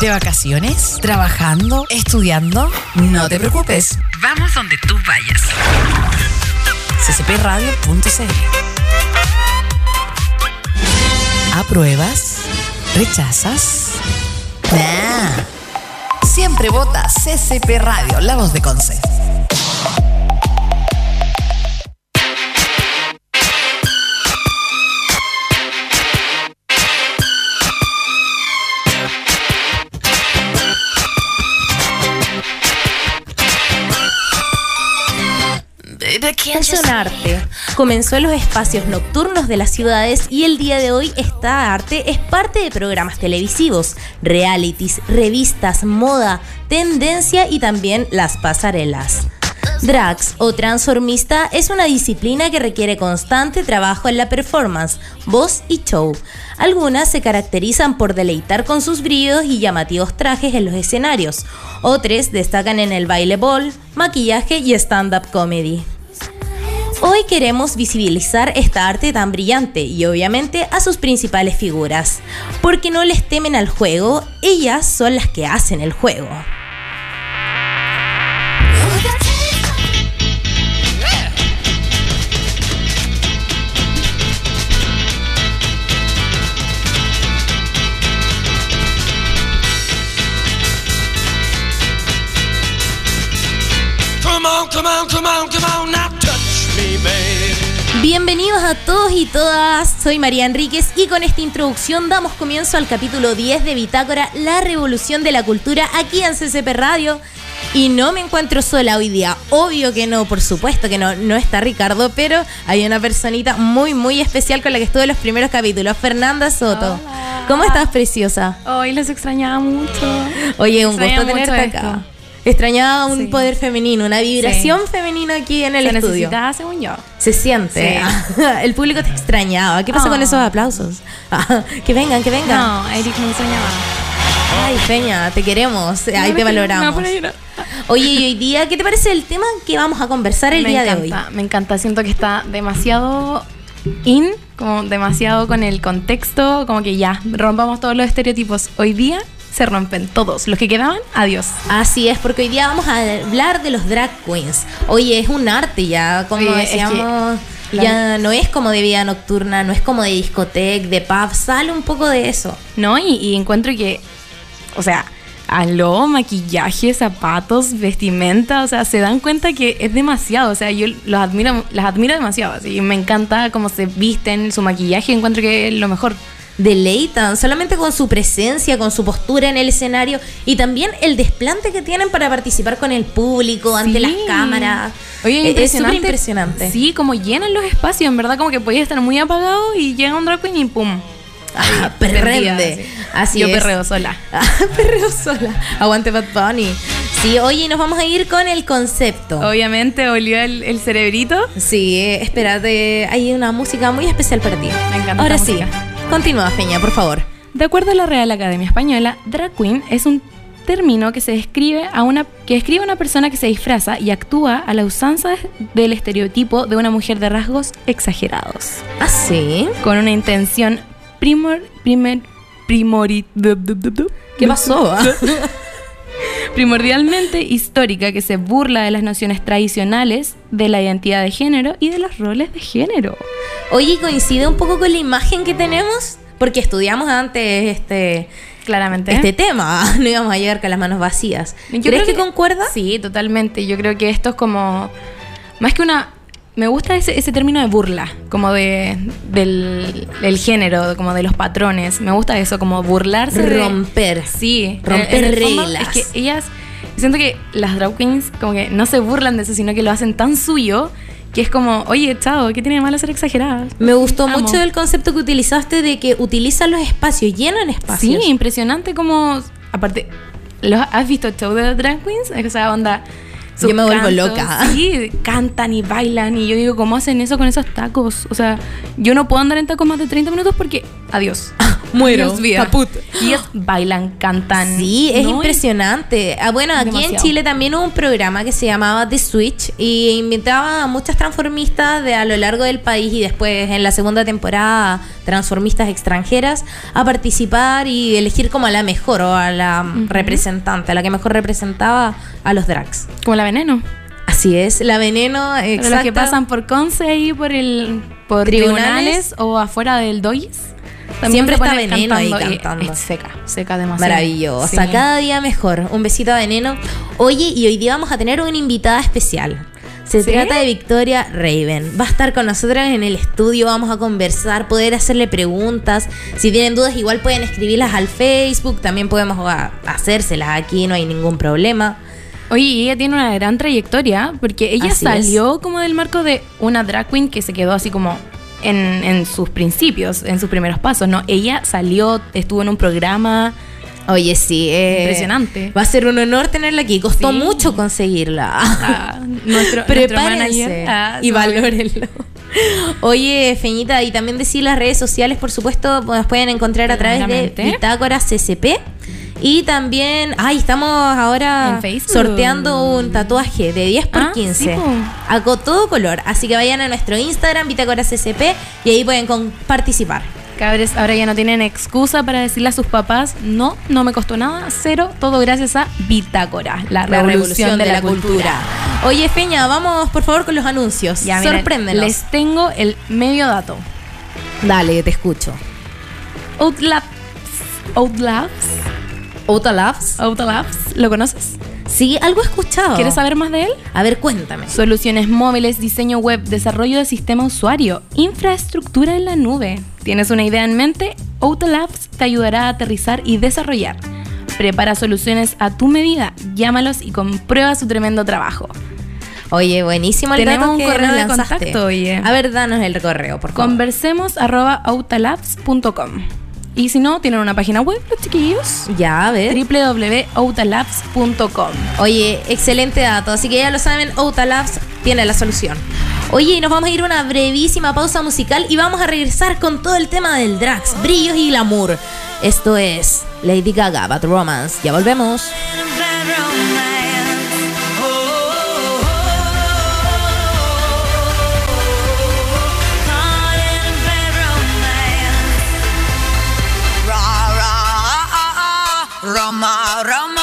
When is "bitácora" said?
103.74-104.30, 357.64-358.18, 367.68-368.02, 376.08-376.82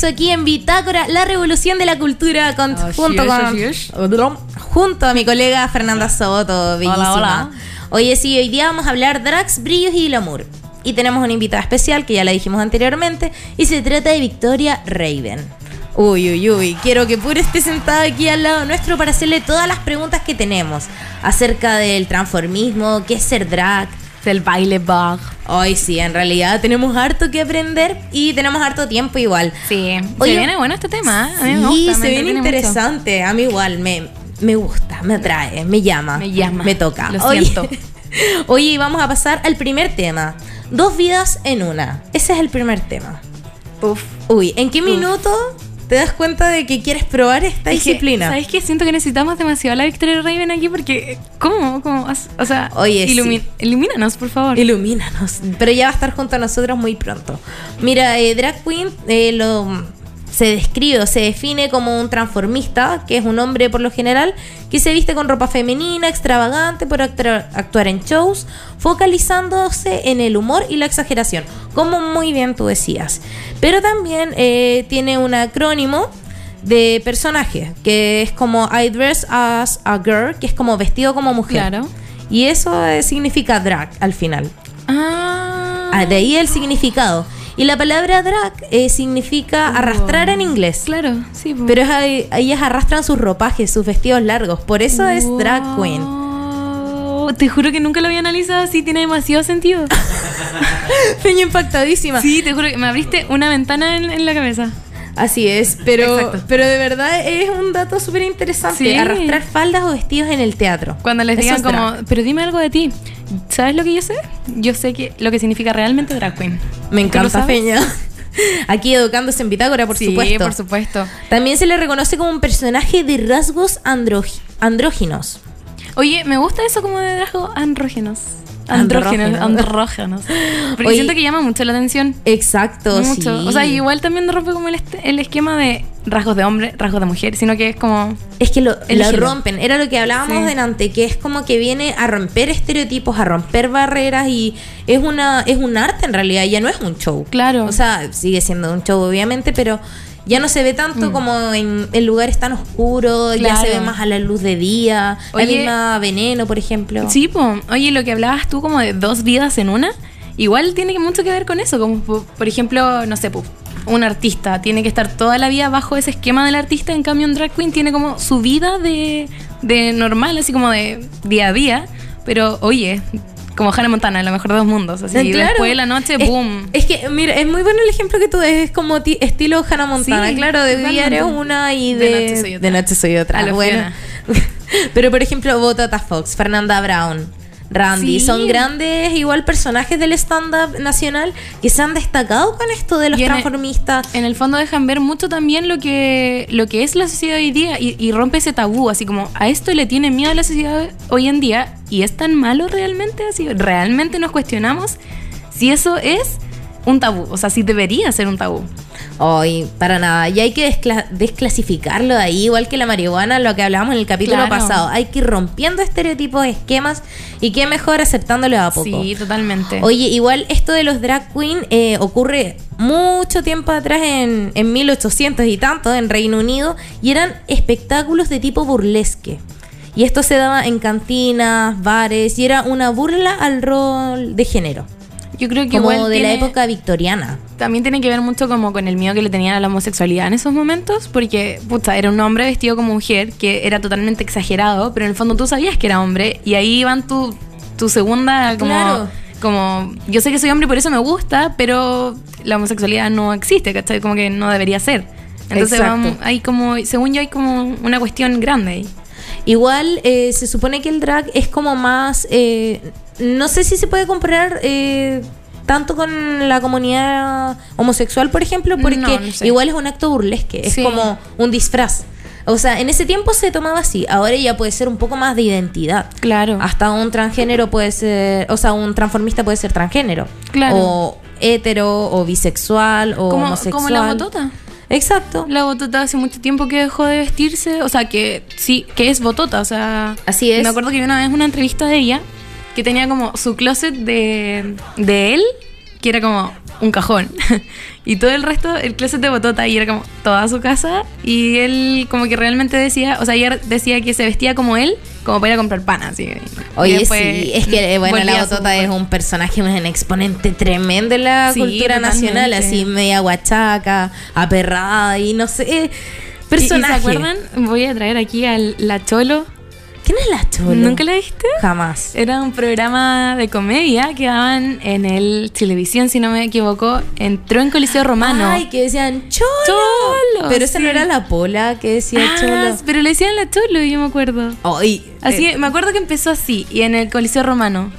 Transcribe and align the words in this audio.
regreso 0.00 0.06
aquí 0.14 0.30
en 0.30 0.44
Bitácora, 0.44 1.08
la 1.08 1.24
revolución 1.24 1.78
de 1.78 1.86
la 1.86 1.98
cultura, 1.98 2.54
con- 2.54 2.72
Así 2.74 2.94
junto, 2.96 3.26
con, 3.26 4.38
junto 4.58 5.06
a 5.06 5.14
mi 5.14 5.24
colega 5.24 5.66
Fernanda 5.68 6.08
Soto, 6.08 6.78
bellísima. 6.78 7.14
hola. 7.14 7.50
Oye, 7.90 8.14
sí, 8.16 8.38
hoy 8.38 8.48
día 8.48 8.66
vamos 8.66 8.86
a 8.86 8.90
hablar 8.90 9.22
drags, 9.22 9.62
brillos 9.62 9.94
y 9.94 10.08
glamour. 10.08 10.44
Y 10.84 10.92
tenemos 10.92 11.22
una 11.24 11.32
invitada 11.32 11.62
especial 11.62 12.06
que 12.06 12.14
ya 12.14 12.24
la 12.24 12.30
dijimos 12.32 12.60
anteriormente, 12.60 13.32
y 13.56 13.66
se 13.66 13.82
trata 13.82 14.10
de 14.10 14.20
Victoria 14.20 14.80
Raven. 14.86 15.44
Uy, 15.96 16.30
uy, 16.30 16.50
uy, 16.50 16.76
quiero 16.80 17.08
que 17.08 17.18
Pura 17.18 17.40
esté 17.40 17.60
sentada 17.60 18.02
aquí 18.02 18.28
al 18.28 18.44
lado 18.44 18.64
nuestro 18.64 18.96
para 18.96 19.10
hacerle 19.10 19.40
todas 19.40 19.66
las 19.66 19.80
preguntas 19.80 20.22
que 20.22 20.32
tenemos 20.34 20.84
acerca 21.22 21.76
del 21.76 22.06
transformismo, 22.06 23.02
qué 23.04 23.14
es 23.14 23.22
ser 23.24 23.48
drag, 23.48 23.88
El 24.30 24.40
baile 24.40 24.78
bug. 24.78 25.18
Hoy 25.46 25.76
sí, 25.76 25.98
en 25.98 26.12
realidad 26.12 26.60
tenemos 26.60 26.96
harto 26.96 27.30
que 27.30 27.40
aprender 27.40 27.98
y 28.12 28.32
tenemos 28.34 28.60
harto 28.62 28.86
tiempo 28.88 29.18
igual. 29.18 29.52
Sí. 29.68 29.98
Oye, 30.18 30.32
se 30.32 30.38
viene 30.38 30.56
bueno 30.56 30.74
este 30.74 30.88
tema. 30.88 31.30
¿eh? 31.30 31.34
A 31.40 31.44
mí 31.44 31.52
me 31.54 31.58
Sí, 31.58 31.86
gusta, 31.86 31.98
me 31.98 32.06
se 32.06 32.08
viene 32.10 32.30
entretiene 32.30 32.32
mucho. 32.40 32.48
interesante. 32.48 33.22
A 33.24 33.32
mí 33.34 33.42
igual, 33.42 33.78
me, 33.78 34.08
me 34.40 34.56
gusta, 34.56 35.02
me 35.02 35.14
atrae, 35.14 35.64
me 35.64 35.82
llama. 35.82 36.18
Me 36.18 36.30
llama. 36.30 36.64
Me 36.64 36.74
toca. 36.74 37.10
Lo 37.10 37.24
Oye- 37.24 37.40
siento. 37.42 37.68
Oye, 38.46 38.78
vamos 38.78 39.00
a 39.02 39.08
pasar 39.08 39.40
al 39.44 39.56
primer 39.56 39.94
tema. 39.94 40.34
Dos 40.70 40.96
vidas 40.96 41.40
en 41.44 41.62
una. 41.62 42.02
Ese 42.12 42.32
es 42.34 42.38
el 42.40 42.48
primer 42.50 42.80
tema. 42.80 43.20
Uf. 43.80 44.02
Uy, 44.28 44.52
¿en 44.56 44.70
qué 44.70 44.82
minuto 44.82 45.30
te 45.88 45.94
das 45.94 46.12
cuenta 46.12 46.48
de 46.48 46.66
que 46.66 46.82
quieres 46.82 47.04
probar 47.04 47.44
esta 47.44 47.70
Es 47.72 47.82
que, 47.82 47.90
disciplina? 47.90 48.28
¿Sabes 48.28 48.46
qué? 48.46 48.60
Siento 48.60 48.84
que 48.84 48.92
necesitamos 48.92 49.38
demasiado 49.38 49.72
a 49.72 49.76
la 49.76 49.84
Victoria 49.84 50.20
Raven 50.22 50.50
aquí 50.50 50.68
porque. 50.68 51.18
¿Cómo? 51.38 51.80
¿Cómo? 51.82 52.06
O 52.38 52.44
sea, 52.46 52.70
Oye, 52.76 53.06
ilumi- 53.06 53.40
sí. 53.40 53.46
ilumínanos, 53.66 54.16
por 54.16 54.28
favor. 54.28 54.58
Ilumínanos. 54.58 55.40
Pero 55.58 55.72
ya 55.72 55.86
va 55.86 55.90
a 55.90 55.94
estar 55.94 56.14
junto 56.14 56.36
a 56.36 56.38
nosotros 56.38 56.76
muy 56.78 56.94
pronto. 56.94 57.40
Mira, 57.80 58.18
eh, 58.18 58.34
Drag 58.34 58.62
Queen 58.64 58.88
eh, 59.08 59.32
lo, 59.32 59.84
se 60.38 60.54
describe 60.54 61.00
o 61.00 61.06
se 61.08 61.18
define 61.18 61.68
como 61.68 62.00
un 62.00 62.10
transformista, 62.10 63.02
que 63.08 63.16
es 63.16 63.24
un 63.24 63.40
hombre 63.40 63.70
por 63.70 63.80
lo 63.80 63.90
general, 63.90 64.34
que 64.70 64.78
se 64.78 64.92
viste 64.92 65.16
con 65.16 65.28
ropa 65.28 65.48
femenina, 65.48 66.08
extravagante, 66.08 66.86
por 66.86 67.02
actuar 67.02 67.88
en 67.88 67.98
shows, 67.98 68.46
focalizándose 68.78 70.10
en 70.10 70.20
el 70.20 70.36
humor 70.36 70.64
y 70.68 70.76
la 70.76 70.86
exageración, 70.86 71.42
como 71.74 72.00
muy 72.00 72.32
bien 72.32 72.54
tú 72.54 72.66
decías. 72.66 73.20
Pero 73.60 73.82
también 73.82 74.30
eh, 74.36 74.86
tiene 74.88 75.18
un 75.18 75.34
acrónimo 75.34 76.08
de 76.62 77.02
personaje, 77.04 77.72
que 77.82 78.22
es 78.22 78.30
como 78.30 78.68
I 78.72 78.90
dress 78.90 79.26
as 79.28 79.80
a 79.82 79.98
girl, 79.98 80.38
que 80.38 80.46
es 80.46 80.54
como 80.54 80.76
vestido 80.76 81.14
como 81.14 81.34
mujer. 81.34 81.68
Claro. 81.68 81.88
Y 82.30 82.44
eso 82.44 82.86
eh, 82.86 83.02
significa 83.02 83.58
drag 83.58 83.90
al 83.98 84.12
final. 84.12 84.48
Ah. 84.86 85.90
Ah, 85.92 86.06
de 86.06 86.14
ahí 86.14 86.36
el 86.36 86.46
significado. 86.46 87.26
Y 87.58 87.64
la 87.64 87.76
palabra 87.76 88.22
drag 88.22 88.52
eh, 88.70 88.88
significa 88.88 89.68
arrastrar 89.68 90.28
en 90.30 90.40
inglés. 90.40 90.82
Claro, 90.86 91.16
sí. 91.32 91.54
po. 91.54 91.66
Pero 91.66 91.82
es 91.82 91.90
ahí- 91.90 92.28
ellas 92.32 92.62
arrastran 92.62 93.02
sus 93.04 93.18
ropajes, 93.18 93.70
sus 93.70 93.84
vestidos 93.84 94.22
largos. 94.22 94.60
Por 94.60 94.80
eso 94.82 95.06
es 95.08 95.24
drag 95.38 95.62
queen. 95.76 96.02
Te 97.36 97.48
juro 97.48 97.70
que 97.72 97.80
nunca 97.80 98.00
lo 98.00 98.06
había 98.06 98.20
analizado 98.20 98.62
así, 98.62 98.82
tiene 98.82 99.00
demasiado 99.00 99.42
sentido. 99.44 99.84
Feña 101.22 101.42
impactadísima. 101.42 102.22
sí, 102.22 102.42
te 102.42 102.54
juro 102.54 102.68
que 102.68 102.78
me 102.78 102.86
abriste 102.86 103.26
una 103.28 103.50
ventana 103.50 103.96
en, 103.98 104.10
en 104.10 104.24
la 104.24 104.32
cabeza. 104.34 104.70
Así 105.18 105.48
es, 105.48 105.78
pero, 105.84 106.18
Exacto. 106.18 106.44
pero 106.48 106.64
de 106.66 106.78
verdad 106.78 107.26
es 107.26 107.50
un 107.50 107.72
dato 107.72 107.98
súper 108.00 108.22
interesante. 108.22 108.84
Sí. 108.84 108.94
Arrastrar 108.94 109.42
faldas 109.42 109.82
o 109.82 109.92
vestidos 109.92 110.30
en 110.30 110.40
el 110.40 110.56
teatro. 110.56 110.96
Cuando 111.02 111.24
les 111.24 111.36
digan 111.38 111.62
como, 111.62 111.90
drag. 111.92 112.04
pero 112.06 112.22
dime 112.22 112.42
algo 112.42 112.58
de 112.58 112.70
ti. 112.70 112.90
¿Sabes 113.48 113.74
lo 113.74 113.84
que 113.84 113.94
yo 113.94 114.02
sé? 114.02 114.14
Yo 114.56 114.74
sé 114.74 114.92
que 114.92 115.12
lo 115.18 115.30
que 115.30 115.38
significa 115.38 115.72
realmente 115.72 116.14
drag 116.14 116.34
queen. 116.36 116.52
Me 116.90 117.02
¿Tú 117.04 117.18
lo 117.18 117.24
encanta? 117.24 117.42
Feña. 117.44 117.80
Aquí 118.68 118.94
educándose 118.94 119.42
en 119.42 119.50
Pitágora, 119.50 119.86
por 119.86 119.96
sí, 119.96 120.06
supuesto. 120.06 120.44
por 120.44 120.54
supuesto. 120.54 121.06
También 121.28 121.58
se 121.58 121.66
le 121.66 121.76
reconoce 121.76 122.16
como 122.16 122.30
un 122.30 122.40
personaje 122.40 123.02
de 123.02 123.16
rasgos 123.26 123.80
andróginos. 123.84 125.40
Oye, 125.96 126.24
me 126.24 126.36
gusta 126.38 126.64
eso 126.64 126.80
como 126.80 127.00
de 127.00 127.18
rasgos 127.18 127.50
andrógenos. 127.56 128.20
Andrógenos. 128.68 129.40
Andrógenos. 129.40 130.22
Porque 130.70 130.86
Oye. 130.86 130.94
siento 130.96 131.14
que 131.14 131.22
llama 131.22 131.40
mucho 131.40 131.64
la 131.64 131.72
atención. 131.72 132.14
Exacto, 132.24 133.00
Mucho. 133.02 133.42
sí. 133.42 133.48
O 133.48 133.52
sea, 133.52 133.66
igual 133.66 134.00
también 134.00 134.28
rompe 134.32 134.52
como 134.52 134.68
el, 134.68 134.80
el 135.02 135.18
esquema 135.18 135.56
de 135.56 135.84
rasgos 136.06 136.36
de 136.36 136.44
hombre, 136.44 136.74
rasgos 136.78 137.00
de 137.00 137.06
mujer, 137.06 137.36
sino 137.36 137.56
que 137.56 137.70
es 137.70 137.76
como. 137.76 138.16
Es 138.38 138.50
que 138.50 138.60
lo, 138.60 138.76
lo 138.88 139.12
rompen. 139.12 139.58
Era 139.58 139.78
lo 139.78 139.88
que 139.88 139.98
hablábamos 139.98 140.38
Sí. 140.38 140.44
delante, 140.44 140.90
que 140.92 141.04
es 141.04 141.16
como 141.16 141.44
que 141.44 141.58
viene 141.58 141.94
a 141.98 142.06
romper 142.06 142.48
estereotipos, 142.50 143.18
a 143.18 143.24
romper 143.24 143.68
barreras 143.68 144.28
y 144.28 144.54
es 144.86 144.98
una 145.02 145.40
es 145.42 145.56
un 145.58 145.76
arte 145.76 146.06
en 146.06 146.12
realidad, 146.14 146.44
ya 146.44 146.60
no 146.60 146.68
es 146.68 146.80
un 146.80 146.96
show. 146.98 147.26
Claro. 147.30 147.64
O 147.64 147.72
sea, 147.72 148.12
sigue 148.12 148.40
siendo 148.40 148.72
un 148.72 148.82
show 148.84 149.00
obviamente, 149.00 149.52
pero 149.52 149.80
ya 150.28 150.38
no 150.38 150.48
se 150.48 150.62
ve 150.62 150.74
tanto 150.74 151.10
como 151.10 151.52
en, 151.54 151.88
en 151.92 152.06
lugares 152.06 152.38
tan 152.38 152.52
oscuros, 152.52 153.34
ya 153.36 153.40
Mm. 153.40 153.44
Claro. 153.56 153.60
se 153.62 153.68
ve 153.70 153.80
más 153.80 153.98
a 154.00 154.06
la 154.06 154.18
luz 154.18 154.42
de 154.42 154.54
día, 154.56 155.18
la 155.32 155.36
Oye. 155.38 155.56
misma 155.58 155.98
veneno, 155.98 156.46
por 156.46 156.58
ejemplo. 156.58 157.08
Sí, 157.10 157.26
po. 157.28 157.56
Oye, 157.70 157.90
lo 157.90 158.04
que 158.04 158.12
hablabas 158.12 158.48
tú 158.48 158.60
como 158.60 158.78
de 158.78 158.92
dos 158.92 159.24
vidas 159.24 159.58
en 159.58 159.68
una, 159.70 159.90
igual 160.36 160.74
tiene 160.74 160.96
mucho 160.98 161.24
que 161.24 161.30
ver 161.30 161.46
con 161.46 161.58
eso. 161.60 161.78
Como 161.78 162.00
po- 162.00 162.24
por 162.36 162.46
ejemplo, 162.46 163.06
no 163.06 163.16
sé, 163.16 163.30
po, 163.30 163.42
un 163.86 164.04
artista 164.04 164.60
tiene 164.60 164.82
que 164.82 164.88
estar 164.88 165.08
toda 165.08 165.38
la 165.38 165.48
vida 165.48 165.70
bajo 165.70 165.96
ese 165.96 166.10
esquema 166.10 166.44
del 166.44 166.54
artista, 166.56 166.92
en 166.92 167.02
cambio 167.02 167.26
un 167.26 167.34
drag 167.34 167.50
queen 167.52 167.72
tiene 167.72 167.90
como 167.90 168.18
su 168.18 168.40
vida 168.40 168.78
de, 168.78 169.28
de 169.62 169.92
normal, 169.94 170.36
así 170.36 170.52
como 170.52 170.68
de 170.70 171.06
día 171.24 171.48
a 171.48 171.52
día, 171.54 171.86
pero 172.26 172.58
oye, 172.60 173.00
como 173.58 173.72
Hannah 173.72 173.88
Montana, 173.90 174.22
lo 174.22 174.30
mejor 174.30 174.52
de 174.52 174.56
dos 174.56 174.66
mundos, 174.66 175.02
así 175.02 175.32
claro. 175.32 175.48
después 175.48 175.68
de 175.70 175.74
la 175.74 175.84
noche, 175.84 176.14
Es- 176.18 176.28
boom. 176.28 176.68
Es, 176.72 176.86
que, 176.86 177.08
mira, 177.10 177.34
es 177.34 177.46
muy 177.46 177.62
bueno 177.62 177.80
el 177.82 177.88
ejemplo 177.90 178.18
que 178.18 178.28
tú 178.28 178.38
des, 178.38 178.66
es 178.66 178.70
como 178.70 179.02
ti- 179.02 179.18
estilo 179.20 179.64
Hannah 179.68 179.86
Montana. 179.86 180.28
Sí, 180.28 180.36
claro, 180.36 180.62
de 180.62 180.76
día 180.76 181.06
eres 181.06 181.22
una 181.24 181.74
y 181.74 181.92
De 181.94 182.04
de, 182.06 182.20
noche 182.22 182.40
soy 182.40 182.54
otra. 182.56 182.70
de 182.70 182.70
noche 182.82 182.94
soy 182.94 183.16
otra. 183.18 183.38
A 183.40 183.42
lo 183.42 183.54
bueno. 183.54 183.90
Pero 184.94 185.10
por 185.10 185.22
ejemplo, 185.22 185.58
Botata 185.58 185.98
Fox, 185.98 186.36
Fernanda 186.36 186.80
Brown, 186.80 187.26
Randy, 187.70 188.18
Sí. 188.20 188.26
son 188.26 188.46
grandes 188.46 189.12
igual 189.12 189.44
personajes 189.44 189.98
del 190.00 190.12
stand-up 190.14 190.78
nacional 190.80 191.34
que 191.60 191.68
se 191.68 191.82
han 191.82 191.92
destacado 191.94 192.56
con 192.56 192.70
esto 192.70 192.98
de 192.98 193.10
los 193.10 193.20
el- 193.20 193.26
transformistas. 193.26 194.14
En 194.14 194.24
el 194.24 194.34
fondo 194.34 194.56
dejan 194.56 194.86
ver 194.86 195.00
mucho 195.00 195.28
también 195.28 195.68
lo 195.68 195.78
que, 195.78 196.46
lo 196.50 196.66
que 196.66 196.82
es 196.82 196.94
la 196.94 197.08
sociedad 197.08 197.36
hoy 197.36 197.50
día 197.50 197.78
y, 197.78 197.94
y 197.98 198.12
rompe 198.12 198.38
ese 198.38 198.52
tabú, 198.52 198.88
así 198.88 199.04
como 199.04 199.30
a 199.34 199.48
esto 199.48 199.72
le 199.74 199.84
tiene 199.86 200.10
miedo 200.10 200.30
a 200.30 200.34
la 200.34 200.44
sociedad 200.44 200.88
hoy 201.10 201.28
en 201.28 201.40
día 201.40 201.74
y 201.90 202.02
es 202.02 202.16
tan 202.16 202.34
malo 202.34 202.68
realmente, 202.68 203.24
así 203.28 203.48
realmente 203.48 204.18
nos 204.18 204.30
cuestionamos 204.30 204.96
si 205.54 205.70
eso 205.70 205.98
es 205.98 206.38
un 206.86 207.00
tabú, 207.00 207.26
o 207.30 207.36
sea, 207.36 207.50
si 207.50 207.62
debería 207.62 208.10
ser 208.12 208.28
un 208.28 208.38
tabú. 208.38 208.62
Hoy, 209.20 209.66
para 209.78 209.98
nada. 209.98 210.28
Y 210.28 210.38
hay 210.40 210.52
que 210.52 210.68
descla- 210.70 211.08
desclasificarlo 211.10 212.14
de 212.14 212.22
ahí, 212.22 212.44
igual 212.44 212.68
que 212.68 212.76
la 212.76 212.86
marihuana, 212.86 213.38
lo 213.40 213.54
que 213.56 213.62
hablábamos 213.62 213.94
en 213.94 214.00
el 214.00 214.06
capítulo 214.06 214.36
Claro. 214.46 214.50
pasado. 214.50 214.88
Hay 214.88 215.06
que 215.06 215.18
ir 215.18 215.26
rompiendo 215.26 215.82
estereotipos, 215.82 216.46
esquemas 216.46 217.02
y 217.40 217.50
qué 217.50 217.66
mejor 217.66 218.00
aceptándolo 218.00 218.60
a 218.60 218.70
poco. 218.70 218.84
Sí, 219.02 219.16
totalmente. 219.18 219.80
Oye, 219.82 220.06
igual 220.08 220.46
esto 220.48 220.72
de 220.72 220.84
los 220.84 221.00
drag 221.00 221.32
queen 221.32 221.66
eh, 221.70 221.96
ocurre 222.00 222.56
mucho 222.78 223.42
tiempo 223.42 223.72
atrás 223.72 224.00
en, 224.04 224.52
en 224.54 224.72
1800 224.72 225.44
y 225.46 225.56
tanto 225.56 225.92
en 225.92 226.08
Reino 226.08 226.38
Unido 226.38 226.76
y 227.02 227.10
eran 227.10 227.34
espectáculos 227.48 228.28
de 228.28 228.38
tipo 228.38 228.64
burlesque. 228.64 229.38
Y 229.96 230.04
esto 230.04 230.22
se 230.22 230.36
daba 230.36 230.64
en 230.64 230.78
cantinas, 230.78 231.82
bares 231.82 232.38
y 232.38 232.44
era 232.44 232.62
una 232.62 232.90
burla 232.90 233.34
al 233.34 233.62
rol 233.62 234.36
de 234.36 234.44
género, 234.44 234.86
Yo 235.38 235.48
creo 235.48 235.64
que 235.64 235.76
como 235.78 235.92
igual 235.92 236.10
de 236.10 236.20
la 236.20 236.32
época 236.32 236.66
victoriana. 236.66 237.38
También 237.58 237.82
tiene 237.84 238.00
que 238.00 238.08
ver 238.08 238.20
mucho 238.20 238.48
como 238.48 238.72
con 238.72 238.88
el 238.88 238.96
miedo 238.96 239.14
que 239.14 239.22
le 239.22 239.30
tenían 239.30 239.54
a 239.54 239.60
la 239.60 239.66
homosexualidad 239.68 240.26
en 240.28 240.34
esos 240.34 240.52
momentos, 240.52 241.08
porque, 241.12 241.60
puta, 241.68 241.96
era 241.96 242.08
un 242.10 242.18
hombre 242.20 242.44
vestido 242.44 242.74
como 242.76 242.94
mujer, 242.94 243.32
que 243.32 243.66
era 243.66 243.80
totalmente 243.80 244.22
exagerado, 244.24 244.92
pero 244.94 245.06
en 245.06 245.10
el 245.10 245.16
fondo 245.16 245.36
tú 245.36 245.46
sabías 245.46 245.76
que 245.76 245.86
era 245.86 246.00
hombre, 246.00 246.40
y 246.44 246.54
ahí 246.54 246.82
van 246.84 247.06
tu, 247.06 247.36
tu 247.76 247.88
segunda, 247.88 248.56
como, 248.58 248.70
Claro. 248.72 249.10
como, 249.40 249.92
yo 250.08 250.20
sé 250.20 250.30
que 250.32 250.38
soy 250.38 250.50
hombre 250.50 250.64
y 250.66 250.68
por 250.68 250.78
eso 250.78 250.90
me 250.90 250.98
gusta, 250.98 251.54
pero 251.56 252.16
la 252.44 252.56
homosexualidad 252.56 253.10
no 253.10 253.32
existe, 253.32 253.72
¿cachai? 253.72 254.00
Como 254.00 254.14
que 254.14 254.30
no 254.30 254.50
debería 254.50 254.80
ser. 254.80 255.06
Entonces, 255.50 255.80
vamos, 255.80 256.14
hay 256.20 256.40
como, 256.40 256.76
según 256.84 257.14
yo, 257.14 257.20
hay 257.20 257.28
como 257.28 257.74
una 257.82 257.98
cuestión 257.98 258.38
grande 258.40 258.70
ahí. 258.72 258.88
Igual 259.46 260.00
eh, 260.04 260.32
se 260.32 260.46
supone 260.46 260.82
que 260.82 260.88
el 260.90 261.00
drag 261.00 261.30
es 261.34 261.48
como 261.48 261.74
más. 261.74 262.26
eh, 262.30 262.80
no 263.18 263.48
sé 263.48 263.64
si 263.64 263.76
se 263.76 263.86
puede 263.86 264.06
comparar 264.06 264.60
eh, 264.62 265.22
tanto 265.66 265.96
con 265.96 266.48
la 266.48 266.60
comunidad 266.60 267.58
homosexual, 267.76 268.30
por 268.30 268.42
ejemplo, 268.42 268.76
porque 268.78 268.96
No, 268.96 269.20
no 269.20 269.32
sé. 269.32 269.46
igual 269.46 269.68
es 269.68 269.74
un 269.74 269.86
acto 269.86 270.10
burlesque, 270.10 270.62
es 270.64 270.74
Sí. 270.74 270.82
como 270.82 271.18
un 271.36 271.50
disfraz. 271.50 272.04
O 272.46 272.56
sea, 272.56 272.80
en 272.80 272.88
ese 272.88 273.04
tiempo 273.04 273.34
se 273.34 273.50
tomaba 273.50 273.80
así, 273.80 274.06
ahora 274.08 274.34
ya 274.34 274.56
puede 274.56 274.72
ser 274.72 274.88
un 274.88 274.96
poco 274.96 275.16
más 275.16 275.36
de 275.36 275.42
identidad. 275.42 276.06
Claro. 276.20 276.58
Hasta 276.62 276.90
un 276.90 277.10
transgénero 277.10 277.68
puede 277.68 277.92
ser, 277.92 278.50
o 278.50 278.56
sea, 278.56 278.72
un 278.72 278.94
transformista 278.94 279.44
puede 279.44 279.58
ser 279.58 279.72
transgénero. 279.74 280.26
Claro. 280.50 280.76
O 280.78 281.18
hetero, 281.40 282.10
o 282.10 282.24
bisexual, 282.24 283.12
o 283.18 283.28
como, 283.28 283.46
homosexual. 283.46 283.72
como 283.74 283.90
la 283.90 284.06
botota. 284.06 284.50
Exacto. 284.90 285.44
La 285.50 285.64
Botota 285.64 286.00
hace 286.00 286.16
mucho 286.16 286.40
tiempo 286.40 286.66
que 286.66 286.78
dejó 286.80 287.04
de 287.04 287.18
vestirse, 287.18 287.82
o 287.82 287.90
sea, 287.90 288.08
que 288.08 288.42
sí, 288.56 288.86
que 288.96 289.10
es 289.10 289.20
Botota, 289.20 289.60
o 289.60 289.64
sea... 289.66 290.16
Así 290.24 290.50
es. 290.50 290.62
Me 290.62 290.70
acuerdo 290.70 290.88
que 290.90 290.96
vi 290.96 291.02
una 291.02 291.18
vez 291.20 291.28
una 291.30 291.44
entrevista 291.44 291.84
de 291.84 291.96
ella 291.98 292.20
que 292.78 292.84
tenía 292.84 293.08
como 293.08 293.36
su 293.36 293.56
closet 293.56 293.92
de, 293.92 294.76
de 294.96 295.34
él, 295.34 295.42
que 296.00 296.10
era 296.10 296.20
como 296.20 296.52
un 296.80 296.92
cajón. 296.92 297.28
y 298.04 298.14
todo 298.16 298.30
el 298.30 298.44
resto, 298.44 298.76
el 298.76 298.94
closet 298.94 299.20
de 299.20 299.28
Botota, 299.30 299.66
y 299.66 299.76
era 299.76 299.84
como 299.84 300.04
toda 300.22 300.46
su 300.46 300.60
casa. 300.60 301.02
Y 301.24 301.56
él 301.58 302.06
como 302.08 302.26
que 302.28 302.36
realmente 302.36 302.76
decía, 302.76 303.18
o 303.20 303.24
sea, 303.24 303.34
ella 303.34 303.58
decía 303.64 304.00
que 304.00 304.14
se 304.14 304.24
vestía 304.24 304.54
como 304.54 304.76
él, 304.76 304.94
como 305.24 305.40
para 305.40 305.54
ir 305.54 305.54
a 305.54 305.56
comprar 305.56 305.80
pan, 305.82 306.04
así. 306.04 306.28
Oye, 306.76 307.04
sí, 307.04 307.50
es 307.52 307.66
que 307.66 307.94
eh, 307.94 307.98
bueno, 307.98 308.16
la 308.22 308.44
Botota 308.44 308.76
es 308.76 308.88
un 308.88 309.06
personaje, 309.06 309.60
un 309.60 309.68
exponente 309.84 310.52
tremendo 310.52 311.08
de 311.08 311.18
la 311.18 311.50
Sí, 311.52 311.58
cultura 311.58 311.96
totalmente. 311.96 312.26
nacional, 312.26 312.52
así 312.52 312.84
media 312.84 313.18
guachaca, 313.18 314.12
aperrada 314.36 315.18
y 315.18 315.34
no 315.34 315.48
sé, 315.48 315.64
eh, 315.64 315.90
¿Y- 315.90 316.44
y 316.44 316.48
personaje. 316.48 316.92
¿Se 316.94 316.98
acuerdan? 317.00 317.36
Voy 317.56 317.86
a 317.86 317.94
traer 317.96 318.16
aquí 318.18 318.44
a 318.44 318.56
la 318.56 319.04
Cholo. 319.04 319.46
¿Quién 320.08 320.20
es 320.20 320.30
la 320.30 320.48
Cholo? 320.48 320.74
¿Nunca 320.74 321.04
la 321.04 321.12
viste? 321.12 321.46
Jamás. 321.60 322.14
Era 322.14 322.40
un 322.40 322.52
programa 322.52 323.36
de 323.36 323.48
comedia 323.48 324.14
que 324.14 324.24
daban 324.24 324.80
en 324.82 325.04
el 325.04 325.52
televisión, 325.52 326.08
si 326.08 326.18
no 326.18 326.30
me 326.30 326.42
equivoco, 326.44 327.02
entró 327.16 327.60
en 327.60 327.68
Coliseo 327.70 328.04
Romano. 328.04 328.46
Ay, 328.46 328.70
que 328.70 328.84
decían 328.84 329.28
Cholo. 329.28 329.50
Cholo, 329.66 330.48
Pero 330.48 330.64
esa 330.64 330.78
sí. 330.78 330.84
no 330.84 330.88
era 330.88 331.04
la 331.04 331.26
pola 331.28 331.78
que 331.78 331.92
decía 331.96 332.20
Ah, 332.24 332.36
Cholo. 332.40 332.76
pero 332.86 333.02
le 333.02 333.10
decían 333.10 333.36
la 333.36 333.50
Cholo, 333.50 333.82
yo 333.82 334.00
me 334.00 334.06
acuerdo. 334.06 334.54
Ay, 334.62 335.04
Así, 335.20 335.44
eh, 335.44 335.58
me 335.58 335.66
acuerdo 335.66 335.92
que 335.92 335.98
empezó 335.98 336.30
así, 336.30 336.66
y 336.70 336.80
en 336.82 336.94
el 336.94 337.10
Coliseo 337.10 337.42
Romano. 337.42 337.92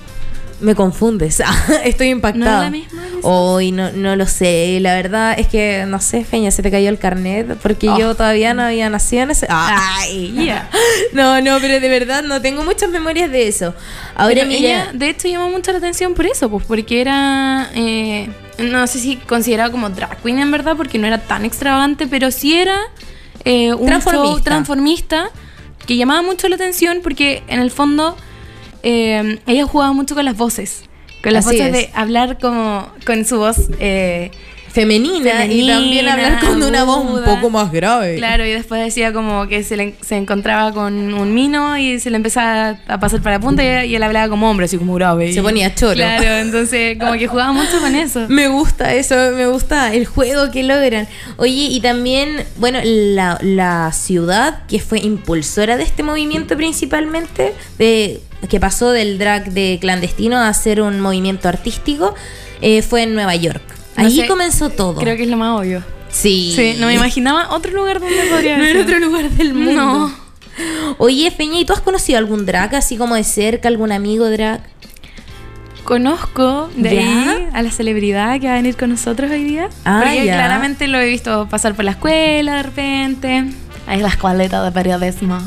Me 0.61 0.75
confundes. 0.75 1.41
Estoy 1.83 2.09
impactada. 2.09 2.57
¿No 2.57 2.63
la 2.63 2.69
misma? 2.69 3.03
Hoy 3.21 3.71
no, 3.71 3.91
no 3.91 4.15
lo 4.15 4.25
sé. 4.27 4.77
La 4.81 4.95
verdad 4.95 5.37
es 5.37 5.47
que, 5.47 5.85
no 5.87 5.99
sé, 5.99 6.23
Feña, 6.23 6.51
se 6.51 6.61
te 6.61 6.71
cayó 6.71 6.89
el 6.89 6.97
carnet 6.97 7.57
porque 7.61 7.87
yo 7.87 8.15
todavía 8.15 8.53
no 8.53 8.63
había 8.63 8.89
nacido 8.89 9.23
en 9.23 9.31
ese. 9.31 9.47
Ay, 9.49 10.33
ya. 10.45 10.69
No, 11.13 11.41
no, 11.41 11.57
pero 11.59 11.79
de 11.79 11.89
verdad 11.89 12.23
no 12.23 12.41
tengo 12.41 12.63
muchas 12.63 12.89
memorias 12.89 13.31
de 13.31 13.47
eso. 13.47 13.73
Ahora 14.15 14.35
Pero 14.35 14.47
mira, 14.47 14.59
ella, 14.59 14.91
de 14.93 15.09
hecho, 15.09 15.27
llamó 15.27 15.49
mucho 15.49 15.71
la 15.71 15.79
atención 15.79 16.13
por 16.13 16.25
eso, 16.25 16.49
pues 16.49 16.65
porque 16.65 17.01
era, 17.01 17.69
eh, 17.73 18.29
no 18.57 18.85
sé 18.87 18.99
si 18.99 19.15
considerado 19.17 19.71
como 19.71 19.89
drag 19.89 20.21
queen 20.21 20.39
en 20.39 20.51
verdad, 20.51 20.75
porque 20.77 20.97
no 20.97 21.07
era 21.07 21.17
tan 21.19 21.45
extravagante, 21.45 22.07
pero 22.07 22.31
sí 22.31 22.55
era 22.55 22.77
eh, 23.45 23.73
un 23.73 23.85
Transformista. 23.85 24.27
show 24.29 24.41
transformista 24.41 25.29
que 25.85 25.95
llamaba 25.97 26.21
mucho 26.21 26.47
la 26.49 26.55
atención 26.55 26.99
porque 27.01 27.43
en 27.47 27.59
el 27.59 27.71
fondo 27.71 28.15
eh, 28.83 29.39
ella 29.47 29.65
jugaba 29.65 29.93
mucho 29.93 30.15
con 30.15 30.25
las 30.25 30.37
voces, 30.37 30.83
con 31.23 31.33
las 31.33 31.45
Así 31.47 31.57
voces 31.57 31.67
es. 31.67 31.73
de 31.73 31.89
hablar 31.93 32.37
como 32.39 32.87
con 33.05 33.25
su 33.25 33.37
voz. 33.39 33.57
eh, 33.79 34.31
femenina, 34.71 35.47
y 35.47 35.65
también 35.65 36.07
hablar 36.07 36.39
con 36.39 36.61
una 36.61 36.83
voz 36.83 37.03
un 37.03 37.23
poco 37.23 37.49
más 37.49 37.71
grave. 37.71 38.17
Claro, 38.17 38.45
y 38.45 38.51
después 38.51 38.79
decía 38.83 39.11
como 39.11 39.47
que 39.47 39.63
se, 39.63 39.75
le- 39.75 39.95
se 39.99 40.15
encontraba 40.15 40.71
con 40.73 41.11
un 41.15 41.33
mino 41.33 41.75
y 41.75 41.99
se 41.99 42.11
le 42.11 42.17
empezaba 42.17 42.77
a 42.87 42.99
pasar 42.99 43.19
para 43.23 43.37
la 43.37 43.39
punta 43.41 43.63
y, 43.83 43.89
y 43.89 43.95
él 43.95 44.03
hablaba 44.03 44.29
como 44.29 44.47
hombre, 44.47 44.65
así 44.67 44.77
como 44.77 44.93
grave. 44.93 45.33
Se 45.33 45.41
ponía 45.41 45.73
choro. 45.73 45.95
Claro, 45.95 46.23
entonces 46.37 46.99
como 46.99 47.13
que 47.13 47.27
jugaba 47.27 47.51
mucho 47.51 47.79
con 47.81 47.95
eso. 47.95 48.25
Me 48.29 48.47
gusta 48.47 48.93
eso, 48.93 49.15
me 49.35 49.47
gusta 49.47 49.91
el 49.91 50.05
juego 50.05 50.51
que 50.51 50.61
logran. 50.61 51.07
Oye, 51.37 51.51
y 51.71 51.81
también, 51.81 52.45
bueno, 52.57 52.77
la, 52.83 53.39
la 53.41 53.91
ciudad 53.91 54.67
que 54.67 54.79
fue 54.79 54.99
impulsora 54.99 55.77
de 55.77 55.83
este 55.83 56.03
movimiento 56.03 56.55
principalmente, 56.55 57.53
de, 57.79 58.21
que 58.47 58.59
pasó 58.59 58.91
del 58.91 59.17
drag 59.17 59.51
de 59.51 59.77
clandestino 59.81 60.37
a 60.37 60.53
ser 60.53 60.81
un 60.81 61.01
movimiento 61.01 61.49
artístico, 61.49 62.13
eh, 62.61 62.81
fue 62.81 63.03
en 63.03 63.13
Nueva 63.15 63.35
York. 63.35 63.61
No 63.97 64.05
Allí 64.05 64.21
sé, 64.21 64.27
comenzó 64.27 64.69
todo. 64.69 64.95
Creo 64.95 65.17
que 65.17 65.23
es 65.23 65.29
lo 65.29 65.35
más 65.37 65.59
obvio. 65.59 65.83
sí. 66.09 66.53
Sí, 66.55 66.75
no 66.79 66.87
me 66.87 66.93
imaginaba 66.93 67.49
otro 67.53 67.71
lugar 67.73 67.99
donde 67.99 68.15
podría 68.31 68.57
No 68.57 68.63
ser. 68.65 68.77
otro 68.77 68.99
lugar 68.99 69.29
del 69.29 69.53
mundo. 69.53 69.71
No. 69.73 70.29
Oye, 70.97 71.31
Feña, 71.31 71.59
¿y 71.59 71.65
tú 71.65 71.73
has 71.73 71.81
conocido 71.81 72.17
algún 72.17 72.45
drag 72.45 72.75
así 72.75 72.97
como 72.97 73.15
de 73.15 73.23
cerca, 73.23 73.67
algún 73.67 73.91
amigo 73.91 74.29
drag? 74.29 74.61
Conozco 75.83 76.69
de 76.75 76.95
¿Ya? 76.95 77.01
ahí 77.01 77.47
a 77.53 77.61
la 77.61 77.71
celebridad 77.71 78.39
que 78.39 78.47
va 78.47 78.53
a 78.53 78.55
venir 78.57 78.75
con 78.75 78.89
nosotros 78.89 79.31
hoy 79.31 79.43
día. 79.43 79.69
Ah, 79.85 80.01
porque 80.03 80.25
ya. 80.25 80.33
claramente 80.35 80.87
lo 80.87 80.99
he 80.99 81.05
visto 81.07 81.47
pasar 81.49 81.73
por 81.75 81.83
la 81.85 81.91
escuela 81.91 82.57
de 82.57 82.63
repente. 82.63 83.45
Ahí 83.87 83.99
la 84.01 84.09
escueleta 84.09 84.63
de 84.63 84.71
periodismo. 84.71 85.39